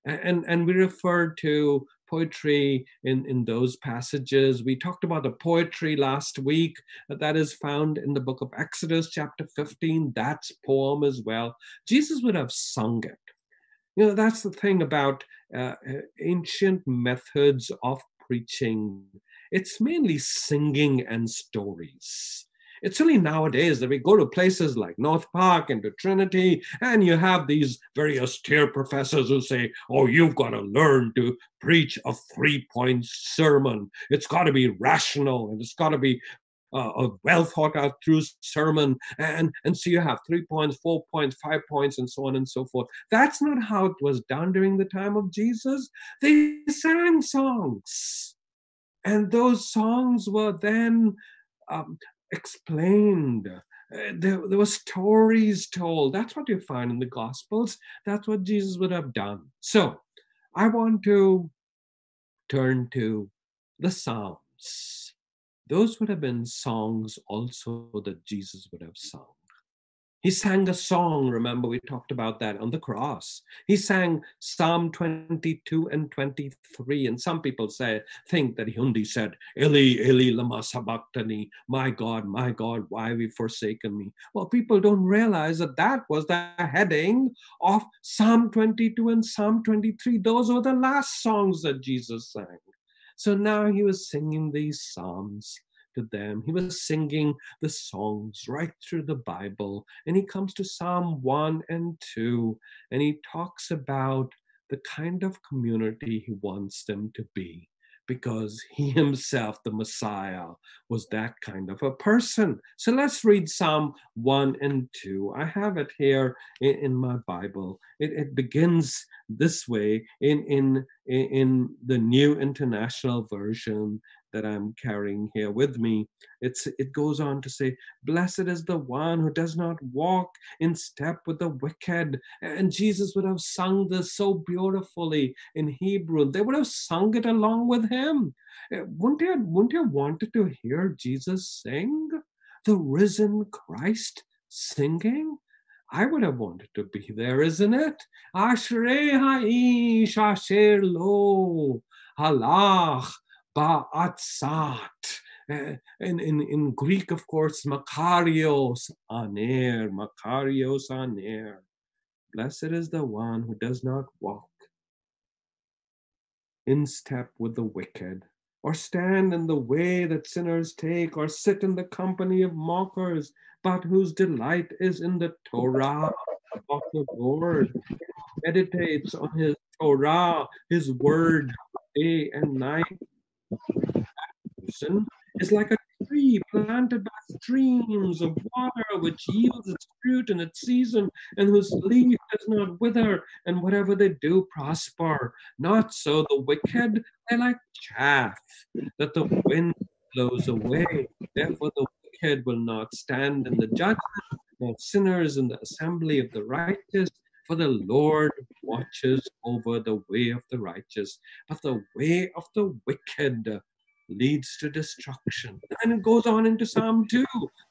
And, 0.07 0.47
and 0.49 0.65
we 0.65 0.73
refer 0.73 1.35
to 1.41 1.87
poetry 2.09 2.87
in, 3.05 3.27
in 3.27 3.45
those 3.45 3.77
passages. 3.77 4.65
We 4.65 4.77
talked 4.77 5.05
about 5.05 5.25
the 5.25 5.33
poetry 5.33 5.95
last 5.95 6.39
week 6.39 6.75
that 7.11 7.37
is 7.37 7.53
found 7.53 7.99
in 7.99 8.15
the 8.15 8.21
book 8.21 8.41
of 8.41 8.51
Exodus, 8.57 9.11
chapter 9.11 9.47
15. 9.57 10.15
That's 10.17 10.53
poem 10.65 11.05
as 11.05 11.21
well. 11.21 11.55
Jesus 11.87 12.23
would 12.23 12.35
have 12.35 12.51
sung 12.51 13.05
it. 13.05 13.19
You 13.97 14.07
know, 14.07 14.15
that's 14.15 14.43
the 14.43 14.51
thing 14.51 14.81
about 14.81 15.25
uh, 15.55 15.75
ancient 16.23 16.81
methods 16.87 17.71
of 17.83 18.01
preaching. 18.27 19.03
It's 19.53 19.83
mainly 19.83 20.17
singing 20.17 21.07
and 21.07 21.29
stories. 21.29 22.48
It's 22.83 23.01
only 23.01 23.19
nowadays 23.19 23.81
that 23.81 23.89
we 23.89 23.99
go 23.99 24.17
to 24.17 24.27
places 24.27 24.77
like 24.77 24.99
North 24.99 25.27
Park 25.33 25.71
and 25.71 25.83
to 25.83 25.91
Trinity, 25.93 26.63
and 26.81 27.05
you 27.05 27.17
have 27.17 27.47
these 27.47 27.79
very 27.95 28.21
austere 28.21 28.67
professors 28.69 29.29
who 29.29 29.41
say, 29.41 29.73
Oh, 29.91 30.07
you've 30.07 30.37
got 30.37 30.51
to 30.51 30.61
learn 30.61 31.13
to 31.17 31.37
preach 31.61 31.99
a 32.05 32.15
three 32.35 32.67
point 32.73 33.05
sermon. 33.07 33.91
It's 34.11 34.27
got 34.27 34.45
to 34.45 34.53
be 34.53 34.69
rational 34.69 35.51
and 35.51 35.61
it's 35.61 35.75
got 35.75 35.91
to 35.91 35.99
be 35.99 36.21
uh, 36.75 36.93
a 36.97 37.09
well 37.25 37.45
thought 37.45 37.77
out 37.77 37.95
through 38.05 38.23
sermon. 38.41 38.97
And, 39.19 39.51
and 39.65 39.77
so 39.77 39.91
you 39.91 40.01
have 40.01 40.19
three 40.27 40.45
points, 40.45 40.77
four 40.77 41.05
points, 41.11 41.37
five 41.43 41.61
points, 41.69 41.99
and 41.99 42.09
so 42.09 42.27
on 42.27 42.37
and 42.37 42.49
so 42.49 42.67
forth. 42.67 42.89
That's 43.11 43.41
not 43.41 43.63
how 43.63 43.87
it 43.87 43.97
was 44.01 44.21
done 44.23 44.53
during 44.53 44.77
the 44.77 44.85
time 44.85 45.17
of 45.17 45.31
Jesus. 45.33 45.89
They 46.21 46.59
sang 46.69 47.23
songs. 47.23 48.35
And 49.05 49.31
those 49.31 49.71
songs 49.71 50.29
were 50.29 50.53
then 50.53 51.17
um, 51.71 51.99
explained. 52.33 53.49
Uh, 53.49 54.13
there, 54.15 54.43
there 54.47 54.59
were 54.59 54.67
stories 54.67 55.69
told. 55.69 56.13
That's 56.13 56.37
what 56.37 56.49
you 56.49 56.61
find 56.61 56.91
in 56.91 56.99
the 56.99 57.07
Gospels. 57.07 57.79
That's 58.05 58.29
what 58.29 58.45
Jesus 58.45 58.77
would 58.79 58.91
have 58.91 59.13
done. 59.13 59.47
So 59.61 60.01
I 60.55 60.69
want 60.69 61.03
to 61.05 61.51
turn 62.49 62.89
to 62.93 63.31
the 63.79 63.91
Psalms. 63.91 65.15
Those 65.69 66.01
would 66.01 66.09
have 66.09 66.21
been 66.21 66.45
songs 66.47 67.19
also 67.27 67.91
that 68.05 68.25
Jesus 68.25 68.69
would 68.73 68.83
have 68.83 68.97
sung. 68.97 69.27
He 70.21 70.33
sang 70.33 70.69
a 70.69 70.75
song, 70.75 71.29
remember, 71.29 71.69
we 71.69 71.79
talked 71.81 72.11
about 72.11 72.41
that 72.41 72.59
on 72.59 72.71
the 72.71 72.79
cross. 72.79 73.43
He 73.67 73.77
sang 73.77 74.23
Psalm 74.41 74.91
22 74.91 75.91
and 75.91 76.11
23. 76.11 77.07
And 77.07 77.21
some 77.21 77.41
people 77.41 77.69
say, 77.69 78.03
think 78.29 78.57
that 78.57 78.67
Hundi 78.67 79.07
said, 79.07 79.37
Eli, 79.57 80.03
Eli, 80.05 80.35
lama 80.35 80.63
sabachthani, 80.63 81.51
my 81.69 81.91
God, 81.91 82.27
my 82.27 82.51
God, 82.51 82.85
why 82.89 83.11
have 83.11 83.21
you 83.21 83.31
forsaken 83.31 83.97
me? 83.97 84.13
Well, 84.35 84.47
people 84.47 84.81
don't 84.81 85.05
realize 85.05 85.59
that 85.59 85.77
that 85.77 86.01
was 86.11 86.27
the 86.27 86.51
heading 86.59 87.33
of 87.61 87.85
Psalm 88.03 88.51
22 88.51 89.11
and 89.11 89.25
Psalm 89.25 89.63
23. 89.63 90.19
Those 90.19 90.51
were 90.51 90.63
the 90.63 90.73
last 90.73 91.23
songs 91.23 91.63
that 91.63 91.81
Jesus 91.81 92.33
sang. 92.33 92.59
So 93.15 93.37
now 93.37 93.67
he 93.67 93.85
was 93.85 94.11
singing 94.11 94.51
these 94.51 94.83
psalms 94.83 95.61
to 95.99 96.09
them. 96.13 96.43
He 96.47 96.53
was 96.53 96.87
singing 96.87 97.35
the 97.61 97.69
songs 97.69 98.45
right 98.49 98.73
through 98.83 99.03
the 99.03 99.17
Bible. 99.17 99.85
And 100.07 100.17
he 100.17 100.25
comes 100.25 100.55
to 100.55 100.65
Psalm 100.65 101.21
1 101.23 101.63
and 101.69 102.01
2, 102.15 102.59
and 102.93 103.03
he 103.03 103.19
talks 103.31 103.71
about 103.71 104.33
the 104.71 104.81
kind 104.87 105.23
of 105.23 105.43
community 105.43 106.23
he 106.27 106.35
wants 106.41 106.85
them 106.85 107.11
to 107.15 107.25
be 107.35 107.69
because 108.09 108.61
he 108.75 108.91
himself, 109.03 109.63
the 109.63 109.71
Messiah, 109.71 110.49
was 110.89 111.07
that 111.09 111.35
kind 111.43 111.71
of 111.71 111.81
a 111.83 111.93
person. 111.93 112.59
So 112.77 112.91
let's 112.91 113.25
read 113.25 113.49
Psalm 113.49 113.93
1 114.15 114.57
and 114.61 114.89
2. 115.01 115.35
I 115.37 115.45
have 115.45 115.77
it 115.77 115.93
here 115.97 116.35
in, 116.61 116.75
in 116.77 116.95
my 116.95 117.17
Bible. 117.29 117.79
It, 118.01 118.13
it, 118.13 118.35
begins 118.35 119.05
this 119.29 119.69
way 119.69 120.07
in, 120.21 120.45
in, 120.45 120.87
in 121.07 121.75
the 121.87 121.99
New 121.99 122.41
International 122.41 123.29
Version 123.31 124.01
that 124.33 124.45
I'm 124.45 124.75
carrying 124.81 125.31
here 125.35 125.51
with 125.51 125.79
me. 125.79 126.07
It's, 126.41 126.67
it 126.79 126.93
goes 126.93 127.21
on 127.21 127.43
to 127.43 127.51
say, 127.51 127.77
Blessed 128.05 128.41
is 128.41 128.65
the 128.65 128.79
one 128.79 129.21
who 129.21 129.33
does 129.33 129.57
not 129.57 129.83
walk 129.93 130.31
in 130.61 130.75
step 130.75 131.21
with 131.27 131.39
the 131.39 131.49
wicked. 131.49 132.21
And 132.43 132.71
Jesus 132.71 133.15
would 133.15 133.25
have 133.25 133.41
sung 133.41 133.89
this 133.89 134.15
so 134.15 134.35
beautifully 134.35 135.35
in 135.55 135.77
Hebrew. 135.81 136.31
They 136.31 136.41
would 136.41 136.57
have 136.57 136.67
sung 136.67 137.17
it 137.17 137.27
along 137.27 137.69
with 137.69 137.89
him. 137.89 138.35
Eh, 138.73 138.83
wouldn't 138.87 139.21
you, 139.21 139.37
wouldn't 139.45 139.73
you 139.73 139.85
wanted 139.85 140.33
to 140.33 140.53
hear 140.63 140.95
Jesus 140.99 141.49
sing? 141.63 142.09
The 142.65 142.77
risen 142.77 143.47
Christ 143.51 144.25
singing? 144.49 145.39
I 145.91 146.05
would 146.05 146.23
have 146.23 146.37
wanted 146.37 146.69
to 146.75 146.85
be 146.85 147.11
there, 147.15 147.41
isn't 147.41 147.73
it? 147.73 148.03
Ashrei 148.37 149.19
ha'ish 149.19 150.19
asher 150.19 150.83
lo 150.83 151.83
halach 152.19 153.11
ba'atzat. 153.59 155.05
Uh, 155.51 155.75
in, 156.01 156.21
in, 156.21 156.41
in 156.43 156.71
Greek, 156.73 157.11
of 157.11 157.27
course, 157.27 157.65
makarios 157.65 158.91
aner, 159.11 159.91
makarios 159.91 160.91
aner. 160.91 161.63
Blessed 162.35 162.73
is 162.81 162.91
the 162.91 163.05
one 163.05 163.43
who 163.43 163.55
does 163.55 163.83
not 163.83 164.05
walk 164.21 164.45
in 166.67 166.87
step 166.87 167.31
with 167.39 167.55
the 167.55 167.63
wicked, 167.63 168.23
or 168.63 168.75
stand 168.75 169.33
in 169.33 169.47
the 169.47 169.57
way 169.57 170.05
that 170.05 170.29
sinners 170.29 170.75
take, 170.75 171.17
or 171.17 171.27
sit 171.27 171.63
in 171.63 171.75
the 171.75 171.85
company 171.85 172.43
of 172.43 172.53
mockers, 172.55 173.33
but 173.65 173.83
whose 173.85 174.13
delight 174.13 174.71
is 174.79 175.01
in 175.01 175.19
the 175.19 175.33
Torah 175.51 176.13
of 176.69 176.83
the 176.93 177.07
Lord, 177.17 177.73
meditates 178.45 179.15
on 179.15 179.31
his 179.39 179.57
Torah, 179.81 180.47
his 180.69 180.93
word, 180.93 181.51
day 181.97 182.31
and 182.35 182.53
night 182.53 182.99
person 184.61 185.07
is 185.41 185.53
like 185.53 185.71
a 185.71 185.77
tree 186.07 186.41
planted 186.51 187.05
by 187.05 187.11
streams 187.41 188.21
of 188.21 188.37
water, 188.57 189.01
which 189.01 189.25
yields 189.29 189.69
its 189.69 189.87
fruit 190.03 190.31
in 190.31 190.41
its 190.41 190.61
season, 190.61 191.09
and 191.37 191.49
whose 191.49 191.73
leaf 191.73 192.19
does 192.33 192.49
not 192.49 192.81
wither, 192.81 193.25
and 193.47 193.63
whatever 193.63 193.95
they 193.95 194.11
do 194.21 194.47
prosper. 194.55 195.35
Not 195.59 195.93
so 195.95 196.25
the 196.29 196.41
wicked, 196.41 197.03
they're 197.29 197.39
like 197.39 197.59
chaff 197.75 198.39
that 198.99 199.15
the 199.15 199.25
wind 199.45 199.75
blows 200.15 200.49
away. 200.49 201.09
Therefore, 201.35 201.71
the 201.77 201.87
wicked 202.05 202.45
will 202.47 202.59
not 202.59 202.95
stand 202.95 203.47
in 203.47 203.57
the 203.57 203.67
judgment, 203.69 203.99
nor 204.61 204.75
sinners 204.79 205.37
in 205.37 205.49
the 205.49 205.61
assembly 205.61 206.19
of 206.19 206.31
the 206.33 206.43
righteous. 206.43 207.09
For 207.49 207.57
the 207.57 207.69
Lord 207.69 208.33
watches 208.63 209.27
over 209.43 209.81
the 209.81 210.03
way 210.11 210.29
of 210.31 210.43
the 210.51 210.59
righteous, 210.59 211.19
but 211.49 211.63
the 211.63 211.83
way 211.97 212.31
of 212.37 212.45
the 212.55 212.79
wicked 212.87 213.59
leads 214.11 214.59
to 214.59 214.69
destruction. 214.69 215.59
And 215.83 215.95
it 215.95 216.03
goes 216.03 216.27
on 216.27 216.45
into 216.45 216.67
Psalm 216.67 217.09
2, 217.09 217.25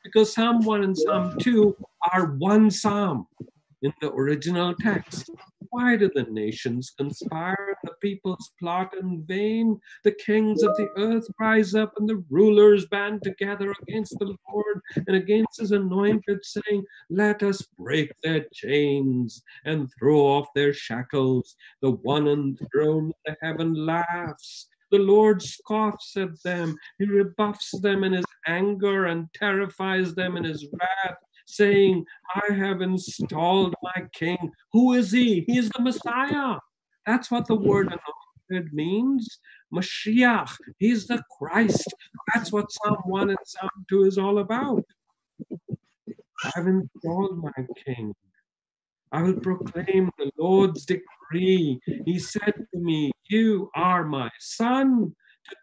because 0.04 0.34
Psalm 0.34 0.66
1 0.66 0.84
and 0.84 0.98
Psalm 0.98 1.38
2 1.38 1.78
are 2.12 2.34
one 2.38 2.72
psalm 2.72 3.28
in 3.82 3.94
the 4.02 4.12
original 4.12 4.74
text. 4.76 5.30
Why 5.70 5.98
do 5.98 6.10
the 6.14 6.24
nations 6.24 6.94
conspire, 6.98 7.76
the 7.84 7.92
peoples 8.02 8.52
plot 8.60 8.94
in 9.00 9.24
vain? 9.28 9.80
The 10.04 10.14
kings 10.14 10.64
of 10.64 10.76
the 10.78 10.90
earth 10.98 11.28
rise 11.40 11.76
up, 11.76 11.94
and 11.98 12.08
the 12.08 12.24
rulers 12.30 12.86
band 12.88 13.24
together 13.24 13.74
against 13.84 14.18
the 14.20 14.36
Lord 14.50 14.82
and 14.96 15.16
against 15.16 15.60
his 15.60 15.72
anointed, 15.72 16.40
saying, 16.44 16.84
Let 17.10 17.44
us 17.44 17.62
break 17.78 18.12
their 18.24 18.46
chains 18.54 19.44
and 19.66 19.90
throw 20.00 20.20
off 20.20 20.48
their 20.56 20.74
shackles. 20.74 21.56
The 21.82 21.92
one 21.92 22.28
enthroned 22.28 23.14
in 23.26 23.34
the 23.34 23.38
heaven 23.42 23.74
laughs. 23.74 24.68
The 24.90 25.00
Lord 25.00 25.42
scoffs 25.42 26.16
at 26.16 26.42
them. 26.44 26.78
He 26.98 27.06
rebuffs 27.06 27.78
them 27.82 28.06
in 28.06 28.14
his 28.14 28.26
anger 28.48 29.06
and 29.06 29.28
terrifies 29.34 30.16
them 30.16 30.38
in 30.38 30.46
his 30.46 30.66
wrath, 30.72 31.18
saying, 31.48 32.06
I 32.36 32.54
have 32.54 32.82
installed 32.82 33.74
my 33.82 34.04
king. 34.14 34.52
Who 34.74 34.94
is 34.94 35.12
he? 35.12 35.42
He 35.48 35.58
is 35.58 35.70
the 35.70 35.82
Messiah. 35.82 36.58
That's 37.06 37.32
what 37.32 37.48
the 37.48 37.56
word 37.56 37.88
anointed 37.88 38.74
means. 38.74 39.40
Mashiach. 39.74 40.56
He's 40.78 41.08
the 41.08 41.24
Christ. 41.38 41.94
That's 42.34 42.52
what 42.52 42.72
Psalm 42.72 43.02
1 43.06 43.30
and 43.30 43.40
Psalm 43.46 43.70
2 43.90 44.04
is 44.04 44.18
all 44.18 44.40
about. 44.40 44.84
I've 46.56 46.68
installed 46.68 47.38
my 47.38 47.66
king. 47.86 48.14
I 49.12 49.22
will 49.22 49.40
proclaim 49.40 50.12
the 50.18 50.32
Lord's 50.38 50.86
decree. 50.86 51.80
He 52.06 52.20
said 52.20 52.54
to 52.56 52.80
me, 52.80 53.12
You 53.30 53.72
are 53.74 54.04
my 54.04 54.30
son. 54.40 55.16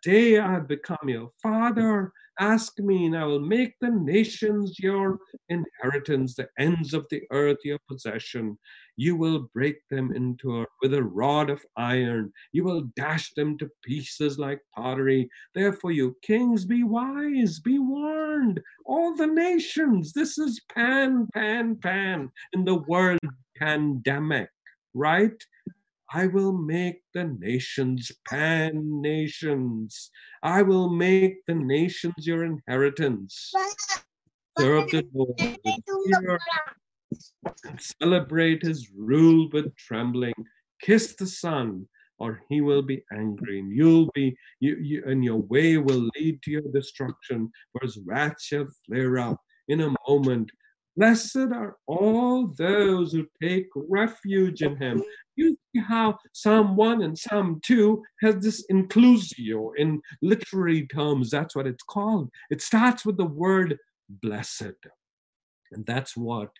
Today 0.03 0.39
I 0.39 0.61
become 0.61 1.09
your 1.09 1.31
father. 1.43 2.13
Ask 2.41 2.79
me, 2.79 3.07
and 3.07 3.17
I 3.17 3.25
will 3.25 3.41
make 3.41 3.75
the 3.81 3.91
nations 3.91 4.79
your 4.79 5.19
inheritance, 5.49 6.35
the 6.35 6.49
ends 6.59 6.95
of 6.95 7.07
the 7.11 7.23
earth 7.31 7.59
your 7.65 7.79
possession. 7.89 8.59
You 8.97 9.15
will 9.17 9.51
break 9.53 9.77
them 9.91 10.13
into 10.13 10.65
with 10.83 10.95
a 10.95 11.03
rod 11.03 11.51
of 11.51 11.63
iron. 11.77 12.33
You 12.53 12.65
will 12.65 12.89
dash 12.97 13.33
them 13.35 13.59
to 13.59 13.71
pieces 13.83 14.39
like 14.39 14.61
pottery. 14.75 15.29
Therefore, 15.55 15.93
you 15.93 16.17
kings, 16.23 16.65
be 16.65 16.83
wise, 16.83 17.61
be 17.61 17.79
warned. 17.79 18.61
All 18.87 19.15
the 19.15 19.27
nations, 19.27 20.13
this 20.13 20.39
is 20.39 20.61
pan, 20.75 21.29
pan, 21.35 21.77
pan 21.77 22.31
in 22.53 22.65
the 22.65 22.77
world 22.77 23.21
pandemic, 23.57 24.49
right? 24.95 25.45
I 26.15 26.29
will 26.29 26.53
make 26.53 27.03
the 27.13 27.25
nations 27.25 28.13
pan 28.29 29.03
nations. 29.03 30.13
I 30.45 30.63
will 30.63 30.89
make 30.89 31.45
the 31.49 31.57
nations 31.57 32.15
your 32.19 32.45
inheritance. 32.45 33.53
Serve 34.57 34.89
the 34.93 35.05
Lord 35.13 36.39
celebrate 37.81 38.63
his 38.63 38.91
rule 38.97 39.49
with 39.53 39.75
trembling. 39.75 40.35
Kiss 40.81 41.17
the 41.17 41.27
Son, 41.27 41.89
or 42.19 42.41
he 42.49 42.61
will 42.61 42.83
be 42.83 43.03
angry, 43.13 43.59
and 43.59 43.75
you'll 43.75 44.09
be 44.15 44.37
you, 44.61 44.77
you 44.77 45.03
and 45.07 45.25
your 45.25 45.43
way 45.43 45.79
will 45.79 46.09
lead 46.17 46.41
to 46.43 46.51
your 46.53 46.69
destruction, 46.73 47.51
for 47.73 47.81
his 47.83 47.99
wrath 48.07 48.41
shall 48.41 48.69
flare 48.87 49.19
up 49.19 49.41
in 49.67 49.81
a 49.81 49.95
moment. 50.09 50.49
Blessed 50.97 51.37
are 51.53 51.77
all 51.87 52.47
those 52.47 53.13
who 53.13 53.27
take 53.43 53.67
refuge 53.75 54.63
in 54.63 54.77
him. 54.77 55.03
You 55.35 55.57
see 55.75 55.81
how 55.81 56.19
Psalm 56.33 56.77
1 56.77 57.03
and 57.03 57.19
Psalm 57.19 57.61
2 57.65 58.03
has 58.23 58.37
this 58.37 58.65
inclusio 58.71 59.73
in 59.77 60.01
literary 60.23 60.87
terms. 60.87 61.31
That's 61.31 61.57
what 61.57 61.67
it's 61.67 61.83
called. 61.83 62.31
It 62.51 62.63
starts 62.63 63.05
with 63.05 63.17
the 63.17 63.25
word 63.25 63.77
blessed. 64.09 64.77
And 65.73 65.85
that's 65.85 66.17
what 66.17 66.51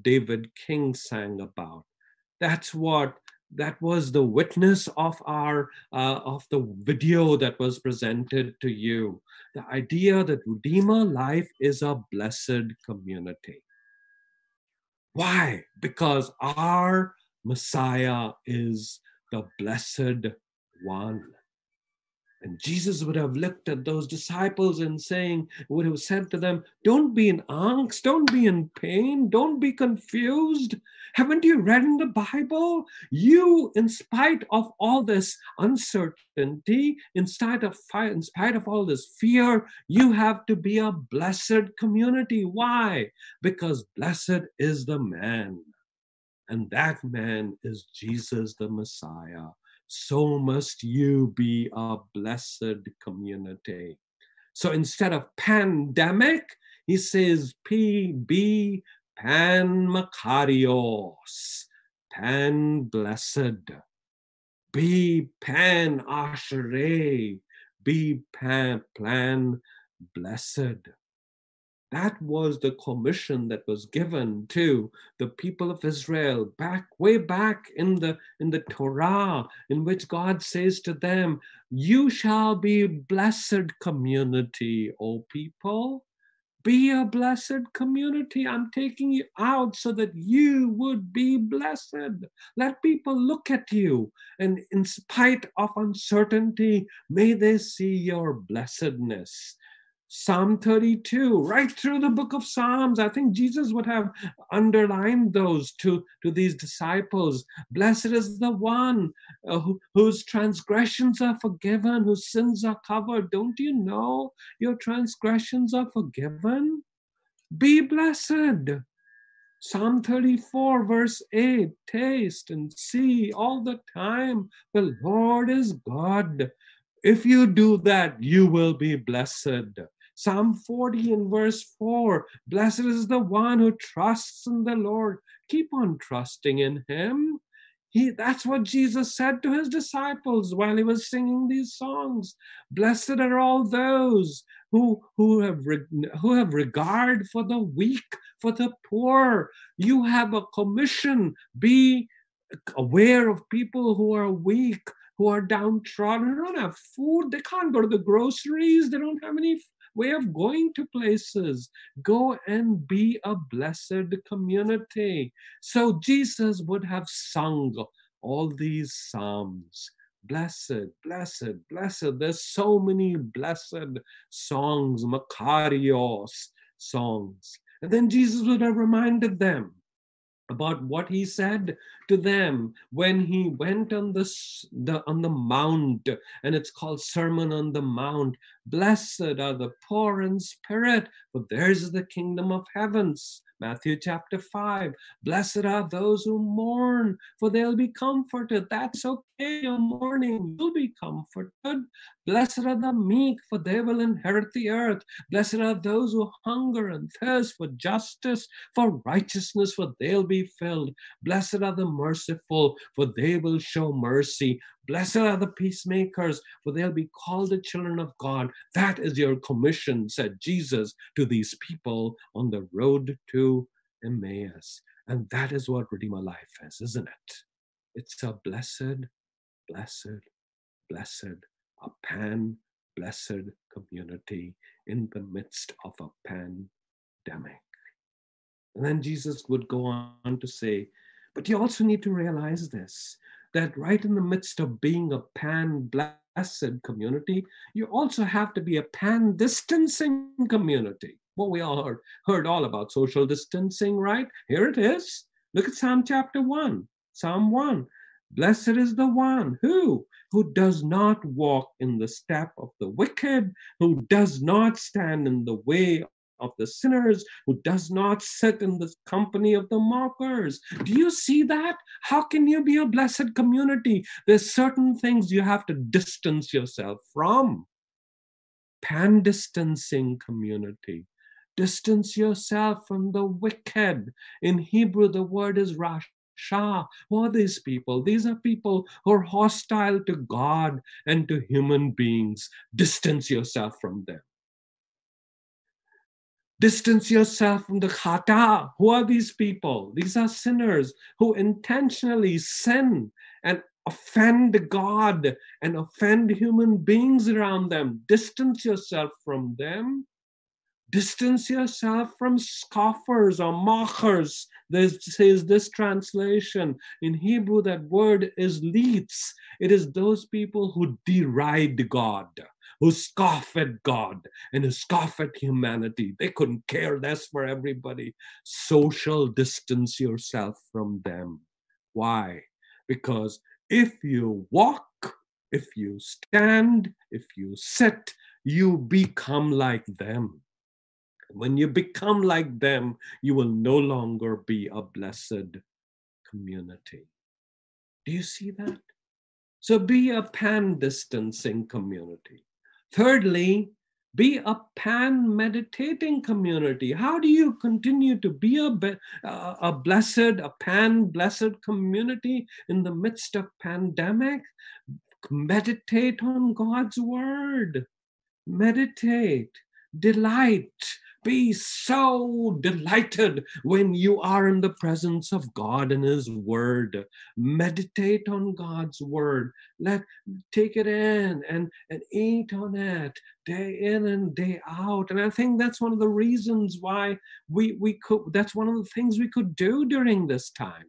David 0.00 0.50
King 0.54 0.94
sang 0.94 1.40
about. 1.40 1.84
That's 2.38 2.72
what 2.72 3.16
that 3.56 3.82
was 3.82 4.12
the 4.12 4.22
witness 4.22 4.88
of 4.96 5.20
our 5.26 5.70
uh, 5.92 6.20
of 6.24 6.46
the 6.52 6.64
video 6.84 7.36
that 7.36 7.58
was 7.58 7.80
presented 7.80 8.54
to 8.60 8.70
you 8.70 9.20
the 9.56 9.64
idea 9.72 10.22
that 10.22 10.46
redeemer 10.46 11.04
life 11.04 11.50
is 11.58 11.82
a 11.82 12.00
blessed 12.12 12.62
community 12.86 13.60
why? 15.12 15.64
Because 15.80 16.30
our 16.40 17.14
Messiah 17.44 18.30
is 18.46 19.00
the 19.32 19.46
blessed 19.58 20.26
one. 20.84 21.24
And 22.42 22.58
Jesus 22.58 23.04
would 23.04 23.16
have 23.16 23.36
looked 23.36 23.68
at 23.68 23.84
those 23.84 24.06
disciples 24.06 24.80
and 24.80 25.00
saying, 25.00 25.48
would 25.68 25.84
have 25.84 26.00
said 26.00 26.30
to 26.30 26.38
them, 26.38 26.64
Don't 26.84 27.14
be 27.14 27.28
in 27.28 27.42
angst, 27.50 28.02
don't 28.02 28.30
be 28.32 28.46
in 28.46 28.70
pain, 28.70 29.28
don't 29.28 29.60
be 29.60 29.72
confused. 29.72 30.76
Haven't 31.14 31.44
you 31.44 31.60
read 31.60 31.82
in 31.82 31.98
the 31.98 32.06
Bible? 32.06 32.86
You, 33.10 33.72
in 33.74 33.90
spite 33.90 34.44
of 34.50 34.72
all 34.78 35.02
this 35.02 35.36
uncertainty, 35.58 36.96
in 37.14 37.26
spite 37.26 37.62
of 37.62 37.76
in 37.94 38.22
spite 38.22 38.56
of 38.56 38.66
all 38.66 38.86
this 38.86 39.14
fear, 39.18 39.66
you 39.88 40.12
have 40.12 40.46
to 40.46 40.56
be 40.56 40.78
a 40.78 40.92
blessed 40.92 41.76
community. 41.78 42.44
Why? 42.44 43.10
Because 43.42 43.84
blessed 43.96 44.42
is 44.58 44.86
the 44.86 44.98
man. 44.98 45.62
And 46.48 46.70
that 46.70 47.04
man 47.04 47.58
is 47.62 47.86
Jesus 47.92 48.54
the 48.54 48.68
Messiah 48.68 49.48
so 49.92 50.38
must 50.38 50.84
you 50.84 51.32
be 51.34 51.68
a 51.72 51.96
blessed 52.14 52.86
community. 53.02 53.98
So 54.52 54.70
instead 54.70 55.12
of 55.12 55.34
pandemic, 55.36 56.44
he 56.86 56.96
says 56.96 57.54
PB 57.68 58.82
pan 59.16 59.88
makarios, 59.88 61.64
pan 62.12 62.82
blessed, 62.82 63.72
be 64.72 65.28
pan 65.40 66.04
ashere, 66.08 67.38
be 67.82 68.20
pan 68.32 68.82
plan 68.96 69.60
blessed. 70.14 70.86
That 71.90 72.20
was 72.22 72.60
the 72.60 72.72
commission 72.72 73.48
that 73.48 73.66
was 73.66 73.86
given 73.86 74.46
to 74.50 74.92
the 75.18 75.26
people 75.26 75.70
of 75.72 75.84
Israel 75.84 76.44
back 76.56 76.86
way 76.98 77.18
back 77.18 77.68
in 77.74 77.96
the 77.96 78.16
in 78.38 78.50
the 78.50 78.60
Torah, 78.70 79.48
in 79.70 79.84
which 79.84 80.06
God 80.06 80.40
says 80.40 80.80
to 80.82 80.94
them, 80.94 81.40
"You 81.70 82.08
shall 82.08 82.54
be 82.54 82.86
blessed 82.86 83.78
community, 83.80 84.92
O 85.00 85.26
people." 85.32 86.04
Be 86.62 86.90
a 86.90 87.06
blessed 87.06 87.72
community. 87.72 88.46
I'm 88.46 88.70
taking 88.70 89.10
you 89.12 89.24
out 89.38 89.74
so 89.76 89.92
that 89.92 90.14
you 90.14 90.68
would 90.68 91.10
be 91.10 91.38
blessed. 91.38 91.94
Let 92.54 92.82
people 92.82 93.18
look 93.18 93.50
at 93.50 93.72
you, 93.72 94.12
and 94.38 94.60
in 94.70 94.84
spite 94.84 95.46
of 95.56 95.70
uncertainty, 95.76 96.86
may 97.08 97.32
they 97.32 97.56
see 97.56 97.96
your 97.96 98.34
blessedness. 98.34 99.56
Psalm 100.12 100.58
32, 100.58 101.40
right 101.44 101.70
through 101.70 102.00
the 102.00 102.10
book 102.10 102.32
of 102.32 102.44
Psalms. 102.44 102.98
I 102.98 103.08
think 103.08 103.32
Jesus 103.32 103.72
would 103.72 103.86
have 103.86 104.10
underlined 104.50 105.32
those 105.32 105.70
to, 105.74 106.04
to 106.24 106.32
these 106.32 106.56
disciples. 106.56 107.44
Blessed 107.70 108.06
is 108.06 108.40
the 108.40 108.50
one 108.50 109.12
uh, 109.46 109.60
who, 109.60 109.80
whose 109.94 110.24
transgressions 110.24 111.20
are 111.20 111.38
forgiven, 111.40 112.02
whose 112.02 112.28
sins 112.28 112.64
are 112.64 112.80
covered. 112.84 113.30
Don't 113.30 113.56
you 113.60 113.72
know 113.72 114.32
your 114.58 114.74
transgressions 114.74 115.74
are 115.74 115.88
forgiven? 115.92 116.82
Be 117.56 117.80
blessed. 117.80 118.80
Psalm 119.60 120.02
34, 120.02 120.86
verse 120.86 121.22
8 121.32 121.70
Taste 121.86 122.50
and 122.50 122.72
see 122.76 123.30
all 123.30 123.62
the 123.62 123.78
time 123.94 124.48
the 124.74 124.96
Lord 125.04 125.50
is 125.50 125.74
God. 125.88 126.50
If 127.04 127.24
you 127.24 127.46
do 127.46 127.78
that, 127.84 128.20
you 128.20 128.48
will 128.48 128.74
be 128.74 128.96
blessed. 128.96 129.78
Psalm 130.20 130.52
40 130.52 131.14
and 131.14 131.30
verse 131.30 131.74
4 131.78 132.26
Blessed 132.46 132.80
is 132.80 133.06
the 133.06 133.18
one 133.18 133.58
who 133.58 133.72
trusts 133.72 134.46
in 134.46 134.64
the 134.64 134.74
Lord. 134.74 135.20
Keep 135.48 135.72
on 135.72 135.96
trusting 135.96 136.58
in 136.58 136.84
him. 136.88 137.38
He, 137.88 138.10
that's 138.10 138.44
what 138.44 138.64
Jesus 138.64 139.16
said 139.16 139.42
to 139.42 139.54
his 139.54 139.70
disciples 139.70 140.54
while 140.54 140.76
he 140.76 140.82
was 140.82 141.08
singing 141.08 141.48
these 141.48 141.72
songs. 141.72 142.36
Blessed 142.70 143.18
are 143.18 143.38
all 143.38 143.64
those 143.64 144.44
who, 144.70 145.00
who, 145.16 145.40
have, 145.40 145.64
who 146.20 146.34
have 146.34 146.52
regard 146.52 147.26
for 147.28 147.42
the 147.42 147.58
weak, 147.58 148.04
for 148.42 148.52
the 148.52 148.72
poor. 148.90 149.48
You 149.78 150.04
have 150.04 150.34
a 150.34 150.42
commission. 150.52 151.34
Be 151.58 152.08
aware 152.76 153.30
of 153.30 153.48
people 153.48 153.94
who 153.94 154.14
are 154.14 154.30
weak, 154.30 154.82
who 155.16 155.28
are 155.28 155.40
downtrodden, 155.40 156.28
who 156.28 156.44
don't 156.44 156.58
have 156.58 156.76
food. 156.94 157.30
They 157.30 157.40
can't 157.40 157.72
go 157.72 157.80
to 157.80 157.88
the 157.88 157.96
groceries. 157.96 158.90
They 158.90 158.98
don't 158.98 159.24
have 159.24 159.38
any 159.38 159.62
way 159.94 160.10
of 160.12 160.32
going 160.32 160.72
to 160.74 160.86
places. 160.86 161.70
Go 162.02 162.36
and 162.46 162.86
be 162.86 163.18
a 163.24 163.34
blessed 163.34 164.14
community. 164.26 165.32
So 165.60 165.98
Jesus 166.02 166.62
would 166.62 166.84
have 166.84 167.06
sung 167.08 167.74
all 168.22 168.52
these 168.56 168.94
psalms. 168.94 169.90
Blessed, 170.24 170.86
blessed, 171.02 171.54
blessed. 171.70 172.18
There's 172.18 172.44
so 172.44 172.78
many 172.78 173.16
blessed 173.16 173.98
songs, 174.28 175.04
Makarios 175.04 176.30
songs. 176.76 177.58
And 177.82 177.90
then 177.90 178.10
Jesus 178.10 178.46
would 178.46 178.60
have 178.60 178.76
reminded 178.76 179.38
them 179.38 179.74
about 180.50 180.82
what 180.82 181.08
he 181.08 181.24
said 181.24 181.76
to 182.08 182.16
them 182.16 182.74
when 182.92 183.20
he 183.20 183.48
went 183.48 183.92
on 183.92 184.12
the, 184.12 184.28
the, 184.72 185.02
on 185.06 185.22
the 185.22 185.28
mount 185.30 186.08
and 186.42 186.54
it's 186.54 186.70
called 186.70 187.00
sermon 187.00 187.52
on 187.52 187.72
the 187.72 187.82
mount. 187.82 188.36
Blessed 188.66 189.20
are 189.20 189.54
the 189.54 189.72
poor 189.88 190.22
in 190.22 190.38
spirit 190.38 191.08
for 191.32 191.46
theirs 191.48 191.82
is 191.82 191.92
the 191.92 192.04
kingdom 192.04 192.52
of 192.52 192.66
heavens 192.74 193.42
Matthew 193.60 193.98
chapter 194.00 194.38
5. 194.38 194.92
Blessed 195.22 195.64
are 195.66 195.86
those 195.88 196.24
who 196.24 196.38
mourn, 196.38 197.18
for 197.38 197.50
they'll 197.50 197.76
be 197.76 197.88
comforted. 197.88 198.66
That's 198.70 199.04
okay. 199.04 199.60
You're 199.62 199.78
mourning, 199.78 200.56
you'll 200.58 200.72
be 200.72 200.92
comforted. 201.02 201.84
Blessed 202.26 202.60
are 202.60 202.80
the 202.80 202.92
meek, 202.92 203.38
for 203.48 203.58
they 203.58 203.80
will 203.80 204.00
inherit 204.00 204.52
the 204.54 204.70
earth. 204.70 205.02
Blessed 205.30 205.56
are 205.56 205.74
those 205.74 206.12
who 206.12 206.30
hunger 206.44 206.88
and 206.88 207.10
thirst 207.20 207.54
for 207.56 207.68
justice, 207.76 208.46
for 208.74 209.00
righteousness, 209.04 209.74
for 209.74 209.92
they'll 209.98 210.26
be 210.26 210.48
filled. 210.58 210.94
Blessed 211.22 211.62
are 211.62 211.74
the 211.74 211.86
merciful, 211.86 212.76
for 212.96 213.06
they 213.16 213.36
will 213.38 213.58
show 213.58 213.92
mercy. 213.92 214.60
Blessed 214.90 215.18
are 215.18 215.36
the 215.36 215.46
peacemakers, 215.46 216.40
for 216.64 216.72
they'll 216.72 216.90
be 216.90 217.08
called 217.14 217.50
the 217.50 217.60
children 217.60 218.00
of 218.00 218.12
God. 218.18 218.50
That 218.74 218.98
is 218.98 219.16
your 219.16 219.36
commission, 219.36 220.08
said 220.08 220.38
Jesus 220.40 220.94
to 221.14 221.24
these 221.24 221.56
people 221.64 222.16
on 222.34 222.50
the 222.50 222.66
road 222.72 223.16
to 223.30 223.68
Emmaus. 224.04 224.82
And 225.06 225.30
that 225.30 225.52
is 225.52 225.68
what 225.68 225.92
Redeemer 225.92 226.20
Life 226.20 226.50
is, 226.66 226.80
isn't 226.80 227.06
it? 227.06 227.34
It's 227.94 228.20
a 228.24 228.34
blessed, 228.44 229.06
blessed, 229.68 230.24
blessed, 230.88 231.38
a 231.84 231.88
pan 232.04 232.56
blessed 232.96 233.44
community 233.72 234.56
in 234.88 235.08
the 235.12 235.22
midst 235.22 235.72
of 235.84 235.92
a 236.00 236.08
pandemic. 236.26 237.60
And 238.74 238.84
then 238.84 239.02
Jesus 239.02 239.44
would 239.48 239.68
go 239.68 239.86
on 239.86 240.40
to 240.40 240.48
say, 240.48 240.88
but 241.36 241.48
you 241.48 241.60
also 241.60 241.84
need 241.84 242.02
to 242.02 242.10
realize 242.10 242.68
this 242.68 243.16
that 243.54 243.76
right 243.76 244.04
in 244.04 244.14
the 244.14 244.20
midst 244.20 244.60
of 244.60 244.80
being 244.80 245.12
a 245.12 245.20
pan 245.34 245.88
blessed 245.88 246.82
community, 246.84 247.44
you 247.74 247.86
also 247.86 248.24
have 248.24 248.54
to 248.54 248.60
be 248.60 248.76
a 248.76 248.82
pan 248.82 249.36
distancing 249.36 250.30
community. 250.48 251.18
What 251.34 251.50
we 251.50 251.60
all 251.60 251.82
heard, 251.82 251.98
heard 252.26 252.46
all 252.46 252.64
about 252.64 252.92
social 252.92 253.26
distancing, 253.26 253.96
right? 253.96 254.28
Here 254.48 254.68
it 254.68 254.78
is. 254.78 255.24
Look 255.54 255.68
at 255.68 255.74
Psalm 255.74 256.04
chapter 256.04 256.42
1. 256.42 256.86
Psalm 257.12 257.50
1. 257.50 257.86
Blessed 258.32 258.68
is 258.68 258.94
the 258.94 259.08
one 259.08 259.58
who 259.62 260.06
who 260.32 260.52
does 260.52 260.84
not 260.84 261.24
walk 261.24 261.70
in 261.80 261.98
the 261.98 262.06
step 262.06 262.52
of 262.56 262.70
the 262.78 262.88
wicked, 262.88 263.52
who 263.80 264.02
does 264.02 264.40
not 264.42 264.78
stand 264.78 265.26
in 265.26 265.44
the 265.44 265.56
way 265.66 266.04
of 266.40 266.52
the 266.58 266.66
sinners, 266.66 267.24
who 267.46 267.60
does 267.62 267.90
not 267.90 268.22
sit 268.22 268.62
in 268.62 268.78
the 268.78 268.92
company 269.06 269.54
of 269.54 269.68
the 269.68 269.78
mockers. 269.78 270.60
Do 270.84 270.92
you 270.92 271.10
see 271.10 271.42
that? 271.44 271.76
How 272.02 272.22
can 272.22 272.46
you 272.46 272.64
be 272.64 272.76
a 272.76 272.86
blessed 272.86 273.34
community? 273.34 274.04
There's 274.26 274.52
certain 274.52 274.96
things 274.96 275.30
you 275.32 275.42
have 275.42 275.66
to 275.66 275.74
distance 275.74 276.52
yourself 276.52 276.98
from. 277.12 277.66
Pan 278.82 279.22
distancing 279.22 280.18
community. 280.24 281.06
Distance 281.56 282.16
yourself 282.16 282.86
from 282.88 283.12
the 283.12 283.24
wicked. 283.24 284.12
In 284.42 284.58
Hebrew, 284.58 285.08
the 285.08 285.22
word 285.22 285.58
is 285.58 285.76
rash. 285.76 286.10
Shah. 286.40 286.86
Who 287.10 287.24
are 287.24 287.30
these 287.30 287.60
people? 287.60 288.02
These 288.02 288.26
are 288.26 288.36
people 288.36 288.86
who 289.04 289.12
are 289.12 289.20
hostile 289.20 290.00
to 290.04 290.16
God 290.16 290.80
and 291.06 291.28
to 291.28 291.40
human 291.50 291.90
beings. 291.90 292.48
Distance 292.74 293.30
yourself 293.30 293.74
from 293.80 294.04
them. 294.06 294.20
Distance 296.60 297.10
yourself 297.10 297.64
from 297.64 297.80
the 297.80 297.88
khata. 297.88 298.70
Who 298.76 298.90
are 298.90 299.04
these 299.04 299.32
people? 299.32 299.92
These 299.94 300.14
are 300.18 300.28
sinners 300.28 300.92
who 301.18 301.32
intentionally 301.32 302.36
sin 302.36 303.10
and 303.42 303.62
offend 303.88 304.68
God 304.68 305.36
and 305.62 305.76
offend 305.76 306.30
human 306.30 306.76
beings 306.76 307.30
around 307.30 307.70
them. 307.70 308.02
Distance 308.06 308.62
yourself 308.66 309.10
from 309.24 309.56
them. 309.58 310.06
Distance 310.90 311.48
yourself 311.48 312.12
from 312.18 312.38
scoffers 312.38 313.40
or 313.40 313.52
mockers. 313.52 314.46
This 314.68 314.98
says 315.00 315.46
this 315.46 315.70
translation. 315.70 316.76
In 317.00 317.14
Hebrew, 317.14 317.62
that 317.62 317.84
word 317.84 318.32
is 318.36 318.62
leets. 318.62 319.32
It 319.60 319.72
is 319.72 319.92
those 319.92 320.26
people 320.26 320.72
who 320.72 320.98
deride 321.06 321.88
God, 321.88 322.28
who 322.80 322.90
scoff 322.90 323.56
at 323.56 323.82
God 323.82 324.26
and 324.52 324.64
who 324.64 324.70
scoff 324.70 325.20
at 325.20 325.36
humanity. 325.36 326.14
They 326.18 326.30
couldn't 326.30 326.66
care 326.66 326.98
less 326.98 327.26
for 327.26 327.44
everybody. 327.44 328.14
Social 328.44 329.26
distance 329.26 330.00
yourself 330.00 330.58
from 330.72 331.02
them. 331.04 331.40
Why? 331.92 332.42
Because 332.88 333.40
if 333.68 334.02
you 334.02 334.46
walk, 334.50 335.14
if 335.52 335.76
you 335.76 336.00
stand, 336.00 336.92
if 337.10 337.26
you 337.36 337.54
sit, 337.54 338.14
you 338.44 338.78
become 338.78 339.52
like 339.52 339.84
them. 339.86 340.40
When 341.32 341.56
you 341.56 341.68
become 341.68 342.22
like 342.22 342.58
them, 342.58 342.96
you 343.22 343.34
will 343.34 343.48
no 343.48 343.76
longer 343.76 344.36
be 344.36 344.68
a 344.72 344.82
blessed 344.82 345.58
community. 346.28 347.06
Do 348.06 348.12
you 348.12 348.22
see 348.22 348.50
that? 348.52 348.78
So 349.60 349.78
be 349.78 350.10
a 350.10 350.22
pan 350.22 350.78
distancing 350.78 351.66
community. 351.68 352.44
Thirdly, 352.92 353.70
be 354.14 354.38
a 354.38 354.56
pan 354.74 355.36
meditating 355.36 356.22
community. 356.22 356.92
How 356.92 357.20
do 357.20 357.28
you 357.28 357.54
continue 357.54 358.18
to 358.20 358.30
be 358.30 358.58
a, 358.58 358.98
uh, 359.28 359.54
a 359.60 359.72
blessed, 359.72 360.18
a 360.18 360.52
pan 360.58 361.04
blessed 361.04 361.62
community 361.64 362.46
in 362.68 362.82
the 362.82 362.94
midst 362.94 363.36
of 363.36 363.46
pandemic? 363.60 364.42
Meditate 365.30 366.22
on 366.22 366.54
God's 366.54 366.98
word. 366.98 367.86
Meditate, 368.46 369.52
delight, 369.96 370.72
be 371.22 371.52
so 371.52 372.58
delighted 372.60 373.44
when 373.62 373.94
you 373.94 374.20
are 374.20 374.48
in 374.48 374.60
the 374.60 374.74
presence 374.74 375.32
of 375.32 375.52
God 375.54 375.92
and 375.92 376.04
His 376.04 376.30
Word. 376.30 377.04
Meditate 377.36 378.28
on 378.28 378.54
God's 378.54 379.00
Word. 379.00 379.52
Let 379.78 380.02
take 380.52 380.76
it 380.76 380.86
in 380.86 381.42
and, 381.48 381.70
and 381.90 382.02
eat 382.12 382.52
on 382.52 382.74
it 382.74 383.18
day 383.44 383.80
in 383.80 384.06
and 384.06 384.34
day 384.34 384.60
out. 384.68 385.10
And 385.10 385.20
I 385.20 385.30
think 385.30 385.58
that's 385.58 385.80
one 385.80 385.92
of 385.92 385.98
the 385.98 386.08
reasons 386.08 386.78
why 386.80 387.18
we, 387.48 387.76
we 387.80 387.94
could, 387.94 388.32
that's 388.32 388.54
one 388.54 388.68
of 388.68 388.76
the 388.76 388.90
things 388.94 389.18
we 389.18 389.28
could 389.28 389.56
do 389.56 389.86
during 389.86 390.26
this 390.26 390.50
time 390.50 390.84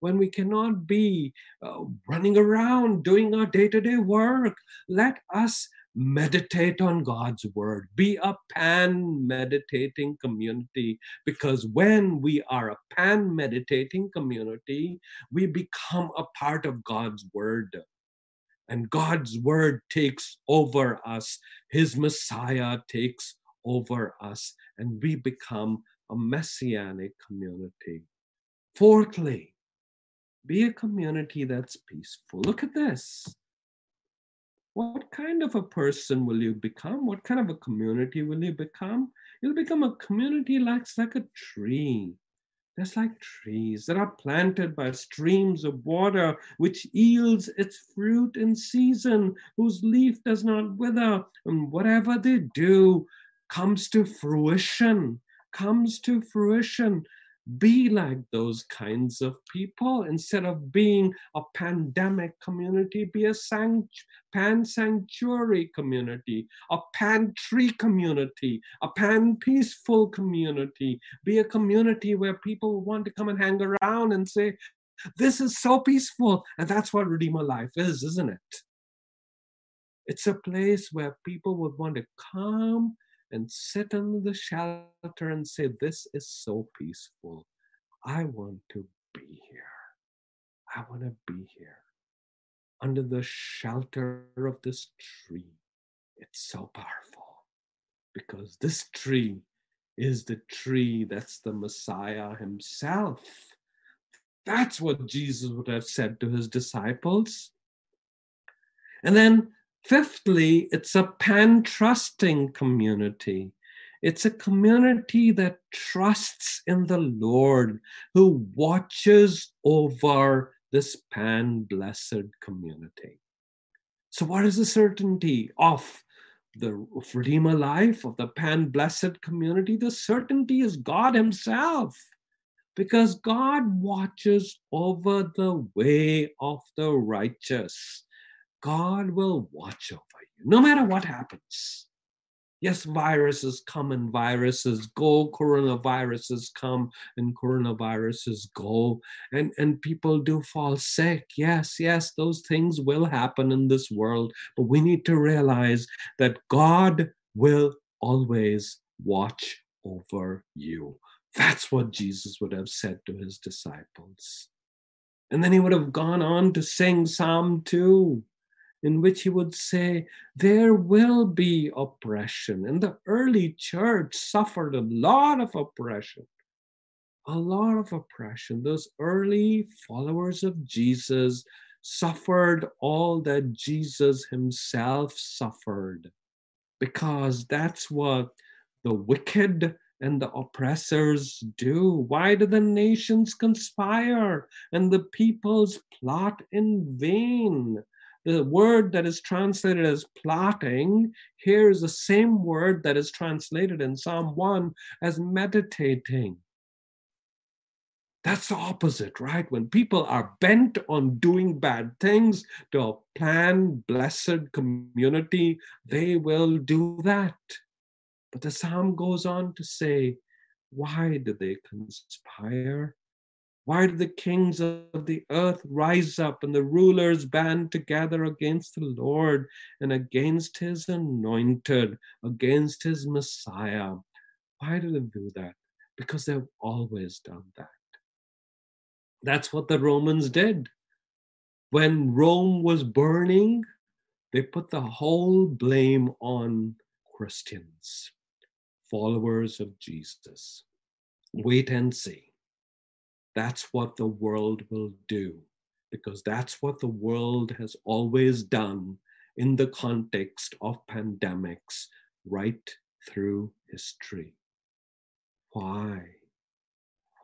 when 0.00 0.18
we 0.18 0.28
cannot 0.28 0.86
be 0.86 1.32
uh, 1.62 1.80
running 2.08 2.36
around 2.36 3.02
doing 3.02 3.34
our 3.34 3.46
day 3.46 3.68
to 3.68 3.80
day 3.80 3.96
work. 3.96 4.56
Let 4.88 5.18
us 5.34 5.68
meditate 5.98 6.80
on 6.80 7.02
God's 7.02 7.44
word, 7.56 7.88
be 7.96 8.18
a 8.22 8.36
pan 8.52 9.26
meditating 9.26 10.16
community. 10.22 10.98
Because 11.26 11.66
when 11.72 12.20
we 12.20 12.40
are 12.48 12.70
a 12.70 12.76
pan 12.96 13.34
meditating 13.34 14.10
community, 14.14 15.00
we 15.32 15.46
become 15.46 16.10
a 16.16 16.22
part 16.38 16.66
of 16.66 16.84
God's 16.84 17.24
word. 17.34 17.76
And 18.68 18.88
God's 18.90 19.40
word 19.40 19.80
takes 19.90 20.38
over 20.48 21.00
us, 21.04 21.38
His 21.70 21.96
Messiah 21.96 22.78
takes 22.88 23.34
over 23.64 24.14
us, 24.20 24.54
and 24.78 25.02
we 25.02 25.16
become 25.16 25.82
a 26.10 26.16
messianic 26.16 27.12
community. 27.26 28.02
Fourthly, 28.76 29.52
be 30.46 30.62
a 30.64 30.72
community 30.72 31.42
that's 31.42 31.76
peaceful. 31.90 32.40
Look 32.42 32.62
at 32.62 32.72
this 32.72 33.26
what 34.78 35.10
kind 35.10 35.42
of 35.42 35.56
a 35.56 35.62
person 35.62 36.24
will 36.24 36.40
you 36.40 36.54
become? 36.54 37.04
What 37.04 37.24
kind 37.24 37.40
of 37.40 37.50
a 37.50 37.56
community 37.56 38.22
will 38.22 38.44
you 38.44 38.52
become? 38.52 39.10
You'll 39.42 39.56
become 39.56 39.82
a 39.82 39.96
community 39.96 40.60
like, 40.60 40.86
like 40.96 41.16
a 41.16 41.24
tree. 41.34 42.14
That's 42.76 42.96
like 42.96 43.18
trees 43.18 43.86
that 43.86 43.96
are 43.96 44.12
planted 44.12 44.76
by 44.76 44.92
streams 44.92 45.64
of 45.64 45.84
water, 45.84 46.36
which 46.58 46.86
yields 46.92 47.48
its 47.58 47.88
fruit 47.92 48.36
in 48.36 48.54
season, 48.54 49.34
whose 49.56 49.80
leaf 49.82 50.22
does 50.22 50.44
not 50.44 50.76
wither, 50.76 51.24
and 51.46 51.72
whatever 51.72 52.16
they 52.16 52.44
do 52.54 53.04
comes 53.48 53.88
to 53.88 54.04
fruition, 54.04 55.20
comes 55.52 55.98
to 56.02 56.22
fruition 56.22 57.04
be 57.56 57.88
like 57.88 58.18
those 58.30 58.64
kinds 58.64 59.22
of 59.22 59.36
people. 59.50 60.02
Instead 60.02 60.44
of 60.44 60.70
being 60.70 61.14
a 61.34 61.40
pandemic 61.54 62.38
community 62.40 63.10
be 63.12 63.24
a 63.26 63.34
pan 64.34 64.64
sanctuary 64.64 65.70
community 65.74 66.46
a 66.70 66.78
pan 66.92 67.32
tree 67.36 67.70
community 67.72 68.60
a 68.82 68.88
pan 68.88 69.36
peaceful 69.36 70.08
community. 70.08 71.00
Be 71.24 71.38
a 71.38 71.44
community 71.44 72.14
where 72.14 72.34
people 72.34 72.82
want 72.82 73.06
to 73.06 73.12
come 73.12 73.28
and 73.28 73.38
hang 73.38 73.60
around 73.62 74.12
and 74.12 74.28
say 74.28 74.56
this 75.16 75.40
is 75.40 75.58
so 75.58 75.80
peaceful 75.80 76.44
and 76.58 76.68
that's 76.68 76.92
what 76.92 77.08
redeemer 77.08 77.42
life 77.42 77.70
is 77.76 78.02
isn't 78.02 78.30
it? 78.30 78.38
It's 80.06 80.26
a 80.26 80.34
place 80.34 80.88
where 80.92 81.16
people 81.24 81.56
would 81.56 81.78
want 81.78 81.96
to 81.96 82.04
come 82.32 82.96
and 83.30 83.50
sit 83.50 83.94
under 83.94 84.20
the 84.20 84.34
shelter 84.34 85.30
and 85.30 85.46
say, 85.46 85.68
This 85.80 86.06
is 86.14 86.28
so 86.28 86.68
peaceful. 86.78 87.46
I 88.04 88.24
want 88.24 88.58
to 88.72 88.84
be 89.14 89.40
here. 89.50 89.62
I 90.74 90.84
want 90.90 91.02
to 91.02 91.12
be 91.26 91.48
here 91.56 91.78
under 92.80 93.02
the 93.02 93.22
shelter 93.22 94.24
of 94.36 94.56
this 94.62 94.88
tree. 94.98 95.52
It's 96.16 96.48
so 96.48 96.70
powerful 96.74 97.44
because 98.14 98.56
this 98.60 98.86
tree 98.92 99.40
is 99.96 100.24
the 100.24 100.40
tree 100.50 101.04
that's 101.04 101.40
the 101.40 101.52
Messiah 101.52 102.34
himself. 102.36 103.20
That's 104.46 104.80
what 104.80 105.06
Jesus 105.06 105.50
would 105.50 105.68
have 105.68 105.84
said 105.84 106.20
to 106.20 106.28
his 106.30 106.48
disciples. 106.48 107.50
And 109.04 109.14
then 109.14 109.48
Fifthly, 109.84 110.68
it's 110.70 110.94
a 110.94 111.04
pan 111.04 111.62
trusting 111.62 112.52
community. 112.52 113.52
It's 114.02 114.24
a 114.24 114.30
community 114.30 115.30
that 115.32 115.58
trusts 115.72 116.62
in 116.66 116.86
the 116.86 116.98
Lord 116.98 117.80
who 118.14 118.46
watches 118.54 119.52
over 119.64 120.54
this 120.70 120.96
pan 121.10 121.62
blessed 121.62 122.24
community. 122.40 123.20
So, 124.10 124.26
what 124.26 124.44
is 124.44 124.56
the 124.56 124.64
certainty 124.64 125.50
of 125.58 126.04
the 126.56 126.86
Redeemer 127.14 127.54
life, 127.54 128.04
of 128.04 128.16
the 128.16 128.28
pan 128.28 128.68
blessed 128.68 129.20
community? 129.22 129.76
The 129.76 129.90
certainty 129.90 130.60
is 130.60 130.76
God 130.76 131.14
Himself, 131.14 131.96
because 132.76 133.16
God 133.16 133.80
watches 133.80 134.60
over 134.70 135.32
the 135.34 135.66
way 135.74 136.32
of 136.40 136.60
the 136.76 136.92
righteous. 136.92 138.04
God 138.62 139.10
will 139.10 139.48
watch 139.52 139.92
over 139.92 140.02
you 140.38 140.44
no 140.44 140.60
matter 140.60 140.84
what 140.84 141.04
happens. 141.04 141.86
Yes, 142.60 142.82
viruses 142.82 143.62
come 143.64 143.92
and 143.92 144.10
viruses 144.10 144.88
go, 144.96 145.30
coronaviruses 145.30 146.52
come 146.54 146.90
and 147.16 147.36
coronaviruses 147.36 148.48
go, 148.52 149.00
and, 149.32 149.52
and 149.58 149.80
people 149.80 150.18
do 150.18 150.42
fall 150.42 150.76
sick. 150.76 151.24
Yes, 151.36 151.76
yes, 151.78 152.14
those 152.16 152.40
things 152.48 152.80
will 152.80 153.04
happen 153.04 153.52
in 153.52 153.68
this 153.68 153.92
world, 153.92 154.32
but 154.56 154.64
we 154.64 154.80
need 154.80 155.04
to 155.04 155.16
realize 155.16 155.86
that 156.18 156.38
God 156.48 157.10
will 157.36 157.74
always 158.00 158.80
watch 159.04 159.62
over 159.84 160.44
you. 160.56 160.98
That's 161.36 161.70
what 161.70 161.92
Jesus 161.92 162.38
would 162.40 162.52
have 162.52 162.68
said 162.68 162.98
to 163.06 163.16
his 163.16 163.38
disciples. 163.38 164.48
And 165.30 165.44
then 165.44 165.52
he 165.52 165.60
would 165.60 165.72
have 165.72 165.92
gone 165.92 166.22
on 166.22 166.52
to 166.54 166.62
sing 166.62 167.06
Psalm 167.06 167.62
2 167.64 168.22
in 168.82 169.00
which 169.00 169.22
he 169.22 169.28
would 169.28 169.54
say, 169.54 170.06
There 170.36 170.74
will 170.74 171.26
be 171.26 171.70
oppression. 171.76 172.66
And 172.66 172.80
the 172.80 172.96
early 173.06 173.54
church 173.58 174.14
suffered 174.16 174.74
a 174.74 174.86
lot 174.88 175.40
of 175.40 175.54
oppression. 175.54 176.26
A 177.26 177.38
lot 177.38 177.76
of 177.76 177.92
oppression. 177.92 178.62
Those 178.62 178.88
early 178.98 179.68
followers 179.86 180.42
of 180.44 180.64
Jesus 180.64 181.44
suffered 181.82 182.66
all 182.80 183.20
that 183.22 183.52
Jesus 183.52 184.24
himself 184.26 185.12
suffered 185.16 186.10
because 186.80 187.44
that's 187.46 187.90
what 187.90 188.28
the 188.84 188.94
wicked 188.94 189.76
and 190.00 190.22
the 190.22 190.30
oppressors 190.30 191.42
do? 191.56 192.04
Why 192.08 192.34
do 192.34 192.46
the 192.46 192.60
nations 192.60 193.34
conspire 193.34 194.48
and 194.72 194.90
the 194.90 195.00
peoples 195.00 195.80
plot 195.98 196.42
in 196.52 196.86
vain? 196.96 197.82
The 198.34 198.44
word 198.44 198.92
that 198.92 199.06
is 199.06 199.22
translated 199.22 199.86
as 199.86 200.04
plotting 200.22 201.12
here 201.38 201.70
is 201.70 201.80
the 201.80 201.88
same 201.88 202.44
word 202.44 202.82
that 202.82 202.96
is 202.96 203.10
translated 203.10 203.80
in 203.80 203.96
Psalm 203.96 204.36
1 204.36 204.74
as 205.02 205.18
meditating. 205.18 206.36
That's 208.24 208.48
the 208.48 208.56
opposite, 208.56 209.18
right? 209.18 209.50
When 209.50 209.68
people 209.68 210.04
are 210.04 210.34
bent 210.40 210.76
on 210.88 211.18
doing 211.18 211.58
bad 211.58 211.92
things 212.00 212.44
to 212.72 212.80
a 212.82 212.92
planned, 213.14 213.86
blessed 213.86 214.52
community, 214.52 215.58
they 215.86 216.16
will 216.16 216.58
do 216.58 217.00
that. 217.04 217.38
But 218.30 218.42
the 218.42 218.50
psalm 218.50 218.94
goes 218.94 219.24
on 219.24 219.54
to 219.54 219.64
say, 219.64 220.16
why 220.70 221.16
did 221.16 221.38
they 221.38 221.56
conspire? 221.66 222.94
Why 223.68 223.86
did 223.86 223.98
the 223.98 224.08
kings 224.08 224.60
of 224.60 225.04
the 225.04 225.26
earth 225.28 225.60
rise 225.68 226.18
up 226.18 226.42
and 226.42 226.54
the 226.54 226.62
rulers 226.62 227.26
band 227.26 227.70
together 227.70 228.24
against 228.24 228.76
the 228.76 228.86
Lord 228.86 229.46
and 229.82 229.92
against 229.92 230.56
his 230.56 230.88
anointed, 230.88 231.98
against 232.24 232.82
his 232.82 233.06
Messiah? 233.06 233.96
Why 234.58 234.78
do 234.78 234.90
they 234.90 235.00
do 235.00 235.30
that? 235.34 235.52
Because 235.98 236.24
they've 236.24 236.48
always 236.62 237.18
done 237.18 237.44
that. 237.58 237.68
That's 239.22 239.52
what 239.52 239.68
the 239.68 239.78
Romans 239.78 240.30
did. 240.30 240.70
When 241.68 242.14
Rome 242.14 242.62
was 242.62 242.82
burning, 242.82 243.64
they 244.32 244.40
put 244.40 244.70
the 244.70 244.80
whole 244.80 245.46
blame 245.46 246.08
on 246.20 246.74
Christians, 247.14 248.12
followers 248.90 249.60
of 249.60 249.78
Jesus. 249.78 250.64
Wait 251.34 251.68
and 251.68 251.94
see. 251.94 252.27
That's 253.38 253.68
what 253.70 253.94
the 253.94 254.08
world 254.08 254.64
will 254.68 254.90
do, 255.06 255.36
because 255.92 256.24
that's 256.24 256.60
what 256.60 256.80
the 256.80 256.88
world 256.88 257.52
has 257.56 257.76
always 257.84 258.42
done 258.42 258.98
in 259.36 259.54
the 259.54 259.68
context 259.68 260.56
of 260.60 260.84
pandemics 260.88 261.86
right 262.26 262.68
through 263.08 263.52
history. 263.68 264.32
Why? 265.52 266.02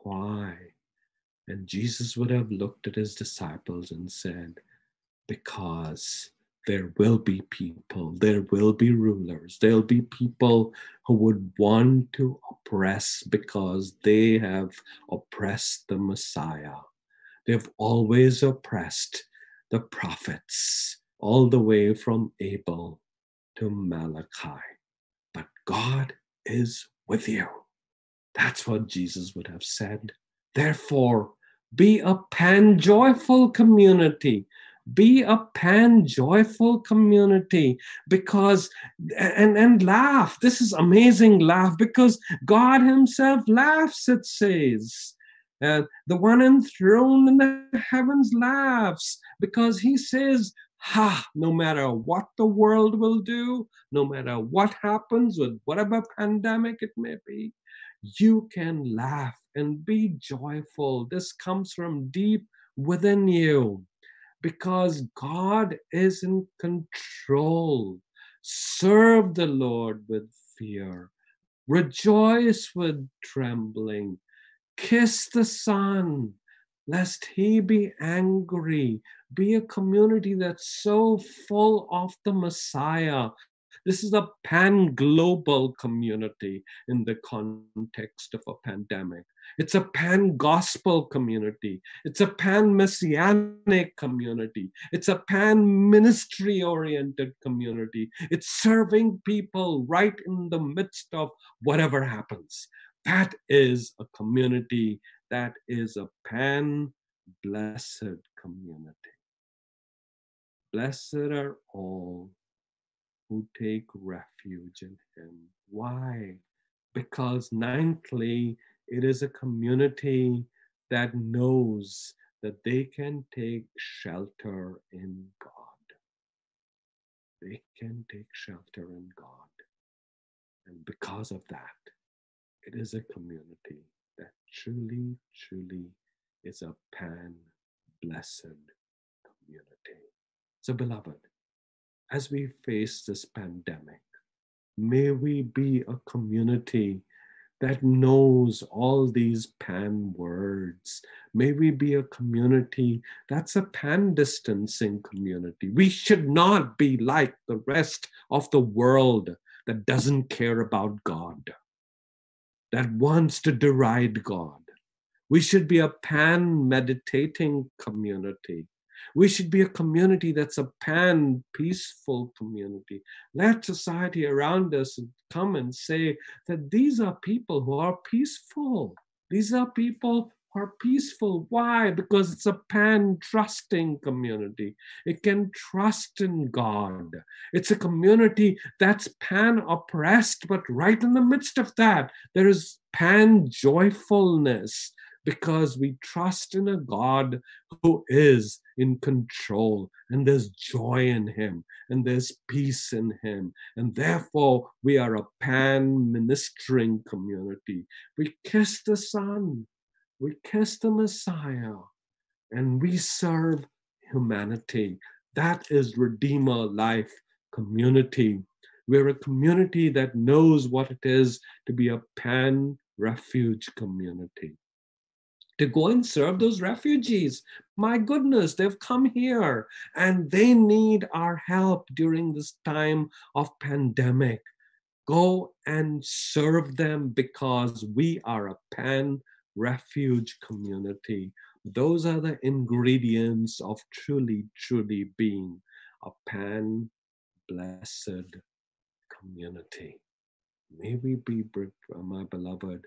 Why? 0.03 0.55
And 1.49 1.67
Jesus 1.67 2.15
would 2.15 2.29
have 2.29 2.49
looked 2.49 2.87
at 2.87 2.95
his 2.95 3.13
disciples 3.13 3.91
and 3.91 4.09
said, 4.09 4.61
Because 5.27 6.29
there 6.65 6.93
will 6.97 7.17
be 7.17 7.41
people, 7.49 8.13
there 8.19 8.43
will 8.51 8.71
be 8.71 8.91
rulers, 8.91 9.57
there'll 9.59 9.81
be 9.81 10.03
people 10.03 10.73
who 11.05 11.13
would 11.13 11.51
want 11.59 12.11
to 12.13 12.39
oppress 12.49 13.23
because 13.23 13.95
they 14.03 14.37
have 14.39 14.71
oppressed 15.11 15.87
the 15.87 15.97
Messiah. 15.97 16.77
They've 17.45 17.69
always 17.77 18.41
oppressed 18.41 19.23
the 19.69 19.81
prophets, 19.81 20.97
all 21.19 21.47
the 21.47 21.59
way 21.59 21.93
from 21.93 22.31
Abel 22.39 22.99
to 23.57 23.69
Malachi. 23.69 24.61
But 25.33 25.47
God 25.65 26.13
is 26.45 26.87
with 27.07 27.27
you. 27.27 27.47
That's 28.33 28.67
what 28.67 28.87
Jesus 28.87 29.33
would 29.35 29.47
have 29.47 29.63
said. 29.63 30.11
Therefore, 30.55 31.31
be 31.73 31.99
a 31.99 32.15
pan 32.31 32.79
joyful 32.79 33.49
community 33.49 34.47
be 34.93 35.23
a 35.23 35.37
pan 35.53 36.05
joyful 36.05 36.79
community 36.79 37.77
because 38.07 38.69
and 39.17 39.57
and 39.57 39.83
laugh. 39.83 40.39
This 40.41 40.61
is 40.61 40.73
amazing 40.73 41.39
laugh 41.39 41.77
because 41.77 42.19
god 42.45 42.81
himself 42.81 43.43
laughs 43.47 44.07
it 44.09 44.25
says. 44.25 45.13
And 45.61 45.87
the 46.07 46.17
one 46.17 46.41
enthroned 46.41 47.29
in 47.29 47.37
the 47.37 47.79
heavens 47.89 48.31
laughs 48.33 49.19
because 49.39 49.79
he 49.79 49.97
says 49.97 50.53
ha 50.77 51.25
no 51.33 51.51
matter 51.51 51.89
what 51.89 52.25
the 52.37 52.45
world 52.45 52.99
will 52.99 53.19
do 53.19 53.67
no 53.91 54.05
matter 54.05 54.37
what 54.37 54.75
happens 54.81 55.39
with 55.39 55.57
whatever 55.63 56.03
pandemic 56.19 56.75
it 56.81 56.91
may 56.97 57.15
be 57.25 57.53
you 58.19 58.47
can 58.53 58.95
laugh 58.95 59.35
and 59.55 59.83
be 59.83 60.15
joyful. 60.17 61.05
This 61.05 61.31
comes 61.31 61.73
from 61.73 62.09
deep 62.09 62.45
within 62.77 63.27
you 63.27 63.83
because 64.45 65.01
God 65.15 65.75
is 65.91 66.21
in 66.21 66.47
control. 66.59 67.97
Serve 68.43 69.33
the 69.33 69.47
Lord 69.47 70.05
with 70.07 70.29
fear, 70.55 71.09
rejoice 71.67 72.69
with 72.75 73.09
trembling, 73.23 74.19
kiss 74.77 75.29
the 75.33 75.43
Son, 75.43 76.31
lest 76.85 77.25
he 77.35 77.59
be 77.59 77.91
angry. 77.99 79.01
Be 79.33 79.55
a 79.55 79.61
community 79.61 80.35
that's 80.35 80.79
so 80.83 81.17
full 81.47 81.87
of 81.91 82.13
the 82.23 82.33
Messiah 82.33 83.29
this 83.85 84.03
is 84.03 84.13
a 84.13 84.27
pan 84.43 84.95
global 84.95 85.73
community 85.73 86.63
in 86.87 87.03
the 87.05 87.15
context 87.23 88.33
of 88.33 88.41
a 88.47 88.53
pandemic. 88.67 89.23
It's 89.59 89.75
a 89.75 89.81
pan 89.81 90.37
gospel 90.37 91.05
community. 91.05 91.81
It's 92.03 92.21
a 92.21 92.27
pan 92.27 92.75
messianic 92.75 93.95
community. 93.95 94.71
It's 94.91 95.07
a 95.07 95.21
pan 95.29 95.89
ministry 95.89 96.63
oriented 96.63 97.33
community. 97.43 98.09
It's 98.31 98.47
serving 98.47 99.21
people 99.23 99.85
right 99.87 100.15
in 100.25 100.49
the 100.49 100.59
midst 100.59 101.07
of 101.13 101.29
whatever 101.61 102.03
happens. 102.03 102.67
That 103.05 103.35
is 103.49 103.93
a 103.99 104.05
community 104.15 104.99
that 105.29 105.53
is 105.67 105.95
a 105.95 106.09
pan 106.27 106.91
blessed 107.43 108.21
community. 108.41 109.13
Blessed 110.73 111.13
are 111.13 111.57
all 111.73 112.31
who 113.29 113.45
take 113.57 113.85
refuge 113.93 114.81
in 114.81 114.97
him. 115.15 115.33
Why? 115.69 116.35
Because, 116.93 117.49
ninthly, 117.49 118.57
it 118.87 119.03
is 119.03 119.23
a 119.23 119.27
community 119.29 120.45
that 120.91 121.15
knows 121.15 122.13
that 122.43 122.63
they 122.63 122.83
can 122.83 123.25
take 123.33 123.65
shelter 123.77 124.79
in 124.91 125.25
God. 125.41 125.51
They 127.41 127.61
can 127.77 128.05
take 128.11 128.27
shelter 128.33 128.87
in 128.89 129.09
God. 129.17 129.27
And 130.67 130.85
because 130.85 131.31
of 131.31 131.41
that, 131.49 131.59
it 132.65 132.79
is 132.79 132.93
a 132.93 133.01
community 133.13 133.83
that 134.17 134.31
truly, 134.53 135.17
truly 135.35 135.89
is 136.43 136.61
a 136.61 136.73
pan 136.95 137.35
blessed 138.01 138.45
community. 139.23 140.01
So, 140.61 140.73
beloved, 140.73 141.19
as 142.11 142.31
we 142.31 142.49
face 142.65 143.03
this 143.03 143.25
pandemic, 143.25 144.01
may 144.77 145.11
we 145.11 145.41
be 145.41 145.83
a 145.87 145.99
community 146.09 147.01
that 147.61 147.81
knows 147.83 148.63
all 148.63 149.07
these 149.07 149.47
pan 149.59 150.13
words. 150.15 151.01
May 151.33 151.53
we 151.53 151.71
be 151.71 151.95
a 151.95 152.03
community 152.03 153.01
that's 153.29 153.55
a 153.55 153.63
pan 153.63 154.13
distancing 154.13 155.01
community. 155.03 155.69
We 155.69 155.89
should 155.89 156.29
not 156.29 156.77
be 156.77 156.97
like 156.97 157.35
the 157.47 157.61
rest 157.65 158.09
of 158.29 158.49
the 158.51 158.59
world 158.59 159.35
that 159.67 159.85
doesn't 159.85 160.29
care 160.29 160.61
about 160.61 161.03
God, 161.05 161.53
that 162.71 162.91
wants 162.91 163.41
to 163.43 163.51
deride 163.51 164.23
God. 164.23 164.59
We 165.29 165.41
should 165.41 165.67
be 165.67 165.79
a 165.79 165.89
pan 165.89 166.67
meditating 166.67 167.71
community 167.79 168.67
we 169.15 169.29
should 169.29 169.49
be 169.49 169.61
a 169.61 169.69
community 169.69 170.33
that's 170.33 170.57
a 170.57 170.69
pan 170.81 171.43
peaceful 171.53 172.33
community. 172.37 173.01
Let 173.33 173.63
society 173.63 174.27
around 174.27 174.75
us 174.75 174.99
come 175.31 175.55
and 175.55 175.73
say 175.73 176.17
that 176.47 176.69
these 176.69 176.99
are 176.99 177.17
people 177.23 177.61
who 177.61 177.79
are 177.79 177.97
peaceful. 178.11 178.93
These 179.31 179.53
are 179.53 179.71
people 179.71 180.31
who 180.51 180.59
are 180.59 180.73
peaceful. 180.81 181.45
Why? 181.49 181.91
Because 181.91 182.33
it's 182.33 182.45
a 182.45 182.59
pan 182.69 183.17
trusting 183.21 183.99
community. 184.03 184.75
It 185.05 185.23
can 185.23 185.49
trust 185.55 186.19
in 186.19 186.51
God. 186.51 187.09
It's 187.53 187.71
a 187.71 187.77
community 187.77 188.57
that's 188.81 189.07
pan 189.21 189.59
oppressed, 189.67 190.45
but 190.49 190.63
right 190.69 191.01
in 191.01 191.13
the 191.13 191.21
midst 191.21 191.57
of 191.57 191.73
that, 191.77 192.11
there 192.33 192.49
is 192.49 192.79
pan 192.91 193.47
joyfulness 193.49 194.91
because 195.25 195.77
we 195.77 195.97
trust 196.01 196.55
in 196.55 196.67
a 196.69 196.77
God 196.77 197.41
who 197.81 198.05
is 198.07 198.61
in 198.77 198.99
control 198.99 199.89
and 200.09 200.25
there's 200.25 200.49
joy 200.49 201.07
in 201.07 201.27
him 201.27 201.65
and 201.89 202.05
there's 202.05 202.37
peace 202.47 202.93
in 202.93 203.17
him. 203.23 203.51
And 203.75 203.93
therefore, 203.95 204.69
we 204.83 204.97
are 204.97 205.15
a 205.15 205.27
pan 205.41 206.11
ministering 206.11 207.03
community. 207.09 207.85
We 208.17 208.35
kiss 208.43 208.83
the 208.83 208.95
Son, 208.95 209.67
we 210.19 210.35
kiss 210.43 210.77
the 210.77 210.91
Messiah, 210.91 211.75
and 212.51 212.81
we 212.81 212.97
serve 212.97 213.65
humanity. 214.11 214.99
That 215.33 215.65
is 215.71 215.97
Redeemer 215.97 216.67
Life 216.67 217.11
community. 217.51 218.43
We're 218.87 219.09
a 219.09 219.15
community 219.15 219.89
that 219.89 220.15
knows 220.15 220.67
what 220.67 220.91
it 220.91 220.99
is 221.03 221.39
to 221.65 221.73
be 221.73 221.89
a 221.89 222.01
pan 222.15 222.77
refuge 222.97 223.67
community 223.75 224.55
to 225.57 225.65
go 225.67 225.87
and 225.87 226.05
serve 226.05 226.39
those 226.39 226.61
refugees. 226.61 227.43
My 227.77 227.97
goodness, 227.97 228.55
they've 228.55 228.79
come 228.79 229.05
here 229.05 229.67
and 229.95 230.29
they 230.29 230.53
need 230.53 231.07
our 231.13 231.41
help 231.45 231.87
during 231.93 232.33
this 232.33 232.55
time 232.65 233.09
of 233.35 233.49
pandemic. 233.59 234.41
Go 235.07 235.53
and 235.67 236.03
serve 236.03 236.75
them 236.75 237.09
because 237.09 237.85
we 237.93 238.19
are 238.23 238.47
a 238.47 238.57
pan 238.73 239.21
refuge 239.55 240.37
community. 240.45 241.31
Those 241.63 242.05
are 242.05 242.19
the 242.19 242.37
ingredients 242.43 243.61
of 243.61 243.79
truly, 243.91 244.45
truly 244.57 245.11
being 245.17 245.61
a 246.05 246.09
pan 246.27 246.89
blessed 247.47 248.35
community. 249.19 249.99
May 250.77 250.95
we 250.95 251.15
be, 251.15 251.43
my 251.95 252.23
beloved, 252.25 252.81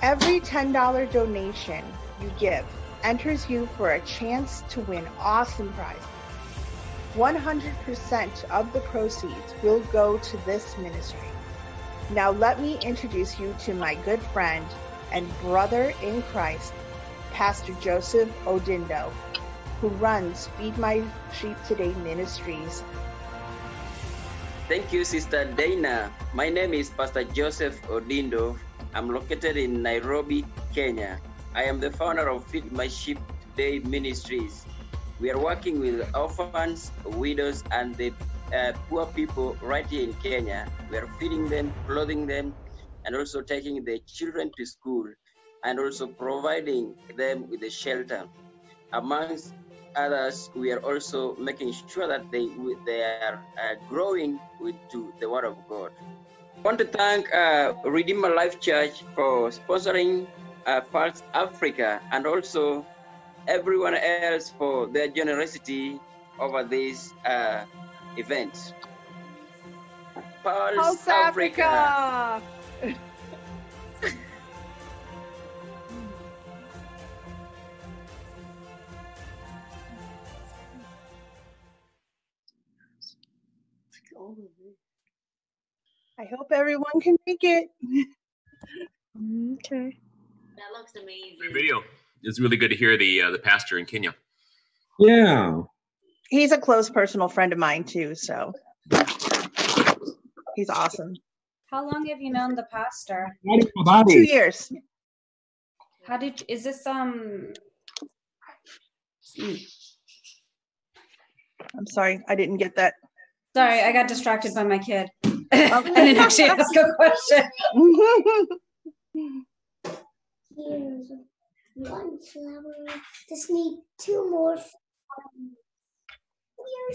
Every 0.00 0.40
$10 0.40 1.12
donation 1.12 1.84
you 2.22 2.32
give 2.38 2.64
enters 3.02 3.50
you 3.50 3.68
for 3.76 3.90
a 3.90 4.00
chance 4.06 4.64
to 4.70 4.80
win 4.80 5.06
awesome 5.18 5.70
prizes. 5.74 6.02
100% 7.14 8.44
of 8.46 8.72
the 8.72 8.80
proceeds 8.80 9.54
will 9.62 9.80
go 9.92 10.16
to 10.16 10.36
this 10.46 10.78
ministry. 10.78 11.31
Now, 12.12 12.30
let 12.30 12.60
me 12.60 12.76
introduce 12.84 13.40
you 13.40 13.56
to 13.64 13.72
my 13.72 13.94
good 14.04 14.20
friend 14.36 14.66
and 15.12 15.24
brother 15.40 15.94
in 16.02 16.20
Christ, 16.28 16.74
Pastor 17.32 17.72
Joseph 17.80 18.28
Odindo, 18.44 19.08
who 19.80 19.88
runs 19.96 20.48
Feed 20.58 20.76
My 20.76 21.02
Sheep 21.32 21.56
Today 21.64 21.94
Ministries. 22.04 22.84
Thank 24.68 24.92
you, 24.92 25.06
Sister 25.06 25.48
Dana. 25.56 26.12
My 26.34 26.50
name 26.50 26.74
is 26.74 26.90
Pastor 26.90 27.24
Joseph 27.24 27.80
Odindo. 27.88 28.58
I'm 28.92 29.08
located 29.08 29.56
in 29.56 29.80
Nairobi, 29.80 30.44
Kenya. 30.74 31.18
I 31.54 31.64
am 31.64 31.80
the 31.80 31.90
founder 31.90 32.28
of 32.28 32.44
Feed 32.44 32.72
My 32.72 32.88
Sheep 32.88 33.20
Today 33.40 33.78
Ministries. 33.78 34.66
We 35.18 35.30
are 35.30 35.38
working 35.40 35.80
with 35.80 36.04
orphans, 36.14 36.92
widows, 37.06 37.64
and 37.72 37.96
the 37.96 38.12
uh, 38.55 38.72
poor 38.88 39.07
people 39.07 39.57
right 39.62 39.86
here 39.88 40.03
in 40.03 40.14
Kenya. 40.14 40.68
We 40.90 40.96
are 40.98 41.09
feeding 41.18 41.48
them, 41.48 41.74
clothing 41.86 42.26
them, 42.26 42.55
and 43.05 43.16
also 43.16 43.40
taking 43.42 43.84
their 43.84 43.98
children 44.07 44.50
to 44.57 44.66
school, 44.66 45.07
and 45.64 45.78
also 45.78 46.07
providing 46.07 46.94
them 47.16 47.48
with 47.50 47.62
a 47.62 47.70
shelter. 47.70 48.28
Amongst 48.92 49.55
others, 49.96 50.50
we 50.55 50.72
are 50.72 50.80
also 50.80 51.34
making 51.36 51.72
sure 51.88 52.07
that 52.09 52.30
they 52.30 52.48
they 52.86 53.03
are 53.03 53.40
uh, 53.59 53.74
growing 53.88 54.38
with 54.61 54.76
to 54.90 55.12
the 55.20 55.28
Word 55.28 55.44
of 55.44 55.57
God. 55.68 55.90
I 56.57 56.61
want 56.62 56.78
to 56.78 56.84
thank 56.84 57.34
uh, 57.34 57.72
Redeemer 57.84 58.34
Life 58.34 58.61
Church 58.61 59.03
for 59.16 59.50
sponsoring 59.50 60.28
uh, 60.66 60.80
Pulse 60.92 61.22
Africa 61.34 62.00
and 62.12 62.26
also 62.26 62.86
everyone 63.48 63.94
else 63.96 64.50
for 64.50 64.86
their 64.86 65.09
generosity 65.09 65.98
over 66.38 66.62
this 66.62 67.12
uh, 67.24 67.64
event. 68.16 68.74
Pulse 70.42 71.00
South 71.00 71.08
Africa. 71.08 71.62
Africa. 71.62 72.42
I 86.18 86.24
hope 86.26 86.52
everyone 86.52 87.00
can 87.00 87.16
make 87.26 87.42
it. 87.42 87.68
okay. 89.54 89.96
That 90.56 90.78
looks 90.78 90.92
amazing. 90.94 91.36
Great 91.40 91.52
video. 91.52 91.82
It's 92.22 92.38
really 92.38 92.56
good 92.56 92.68
to 92.68 92.76
hear 92.76 92.96
the 92.96 93.22
uh, 93.22 93.30
the 93.30 93.38
pastor 93.38 93.78
in 93.78 93.86
Kenya. 93.86 94.14
Yeah 95.00 95.62
he's 96.32 96.50
a 96.50 96.58
close 96.58 96.88
personal 96.88 97.28
friend 97.28 97.52
of 97.52 97.58
mine 97.58 97.84
too, 97.84 98.14
so 98.14 98.54
he's 100.56 100.70
awesome. 100.70 101.14
How 101.66 101.84
long 101.88 102.06
have 102.06 102.20
you 102.20 102.32
known 102.32 102.54
the 102.54 102.64
pastor? 102.64 103.28
Two 104.08 104.22
years. 104.22 104.72
How 106.04 106.16
did 106.16 106.42
is 106.48 106.64
this 106.64 106.86
um 106.86 107.52
I'm 111.76 111.86
sorry, 111.86 112.20
I 112.28 112.34
didn't 112.34 112.56
get 112.56 112.74
that. 112.76 112.94
Sorry, 113.54 113.80
I 113.82 113.92
got 113.92 114.08
distracted 114.08 114.54
by 114.54 114.64
my 114.64 114.78
kid. 114.78 115.08
Okay. 115.54 115.68
I 115.68 116.04
didn't 116.06 116.16
actually 116.16 116.44
ask 116.44 116.74
a 116.76 116.94
question. 116.96 117.42
Here's 120.56 121.12
one 121.74 122.18
flower. 122.22 122.96
Just 123.28 123.50
need 123.50 123.80
two 123.98 124.30
more. 124.30 124.56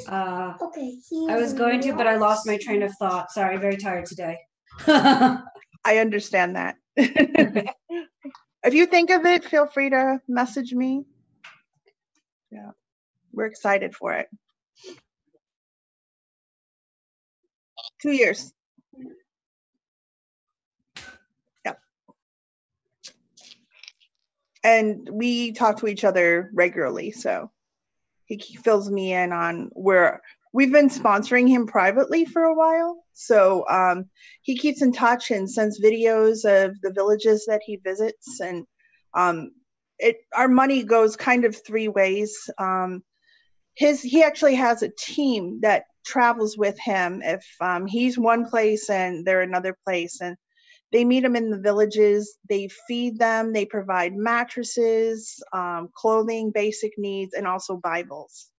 Uh, 0.07 0.53
okay. 0.61 0.97
I 1.29 1.37
was 1.37 1.53
going 1.53 1.81
to, 1.81 1.93
but 1.93 2.07
I 2.07 2.15
lost 2.17 2.45
my 2.45 2.57
train 2.57 2.83
of 2.83 2.93
thought. 2.99 3.31
Sorry, 3.31 3.57
very 3.57 3.77
tired 3.77 4.05
today. 4.05 4.37
I 4.87 5.97
understand 5.99 6.55
that. 6.55 6.75
if 6.95 8.73
you 8.73 8.85
think 8.85 9.09
of 9.09 9.25
it, 9.25 9.45
feel 9.45 9.67
free 9.67 9.89
to 9.89 10.19
message 10.27 10.73
me. 10.73 11.05
Yeah, 12.51 12.71
we're 13.31 13.45
excited 13.45 13.95
for 13.95 14.13
it. 14.13 14.27
Two 18.01 18.11
years. 18.11 18.53
Yep. 21.65 21.79
And 24.63 25.09
we 25.11 25.51
talk 25.53 25.79
to 25.79 25.87
each 25.87 26.03
other 26.03 26.51
regularly, 26.53 27.11
so 27.11 27.51
he 28.27 28.57
fills 28.57 28.89
me 28.89 29.13
in 29.13 29.31
on 29.31 29.69
where 29.73 30.21
we've 30.53 30.71
been 30.71 30.89
sponsoring 30.89 31.47
him 31.47 31.67
privately 31.67 32.25
for 32.25 32.43
a 32.43 32.55
while. 32.55 33.03
So 33.13 33.67
um, 33.69 34.05
he 34.41 34.57
keeps 34.57 34.81
in 34.81 34.91
touch 34.91 35.31
and 35.31 35.49
sends 35.49 35.81
videos 35.81 36.45
of 36.45 36.79
the 36.81 36.91
villages 36.93 37.45
that 37.47 37.61
he 37.65 37.77
visits, 37.77 38.39
and 38.39 38.65
um, 39.13 39.51
it 39.99 40.17
our 40.35 40.47
money 40.47 40.83
goes 40.83 41.15
kind 41.15 41.45
of 41.45 41.55
three 41.65 41.87
ways. 41.87 42.37
Um, 42.57 43.03
his 43.75 44.01
he 44.01 44.23
actually 44.23 44.55
has 44.55 44.83
a 44.83 44.91
team 44.97 45.59
that 45.61 45.85
travels 46.05 46.57
with 46.57 46.79
him 46.79 47.21
if 47.23 47.45
um, 47.59 47.85
he's 47.85 48.17
one 48.17 48.49
place 48.49 48.89
and 48.89 49.25
they're 49.25 49.41
another 49.41 49.75
place, 49.85 50.21
and 50.21 50.37
they 50.91 51.05
meet 51.05 51.21
them 51.21 51.35
in 51.35 51.51
the 51.51 51.59
villages. 51.59 52.37
They 52.49 52.69
feed 52.87 53.19
them. 53.19 53.53
They 53.53 53.65
provide 53.65 54.15
mattresses 54.15 55.43
um, 55.53 55.89
clothing 55.95 56.51
basic 56.51 56.93
needs 56.97 57.33
and 57.33 57.47
also 57.47 57.77
bibles 57.77 58.49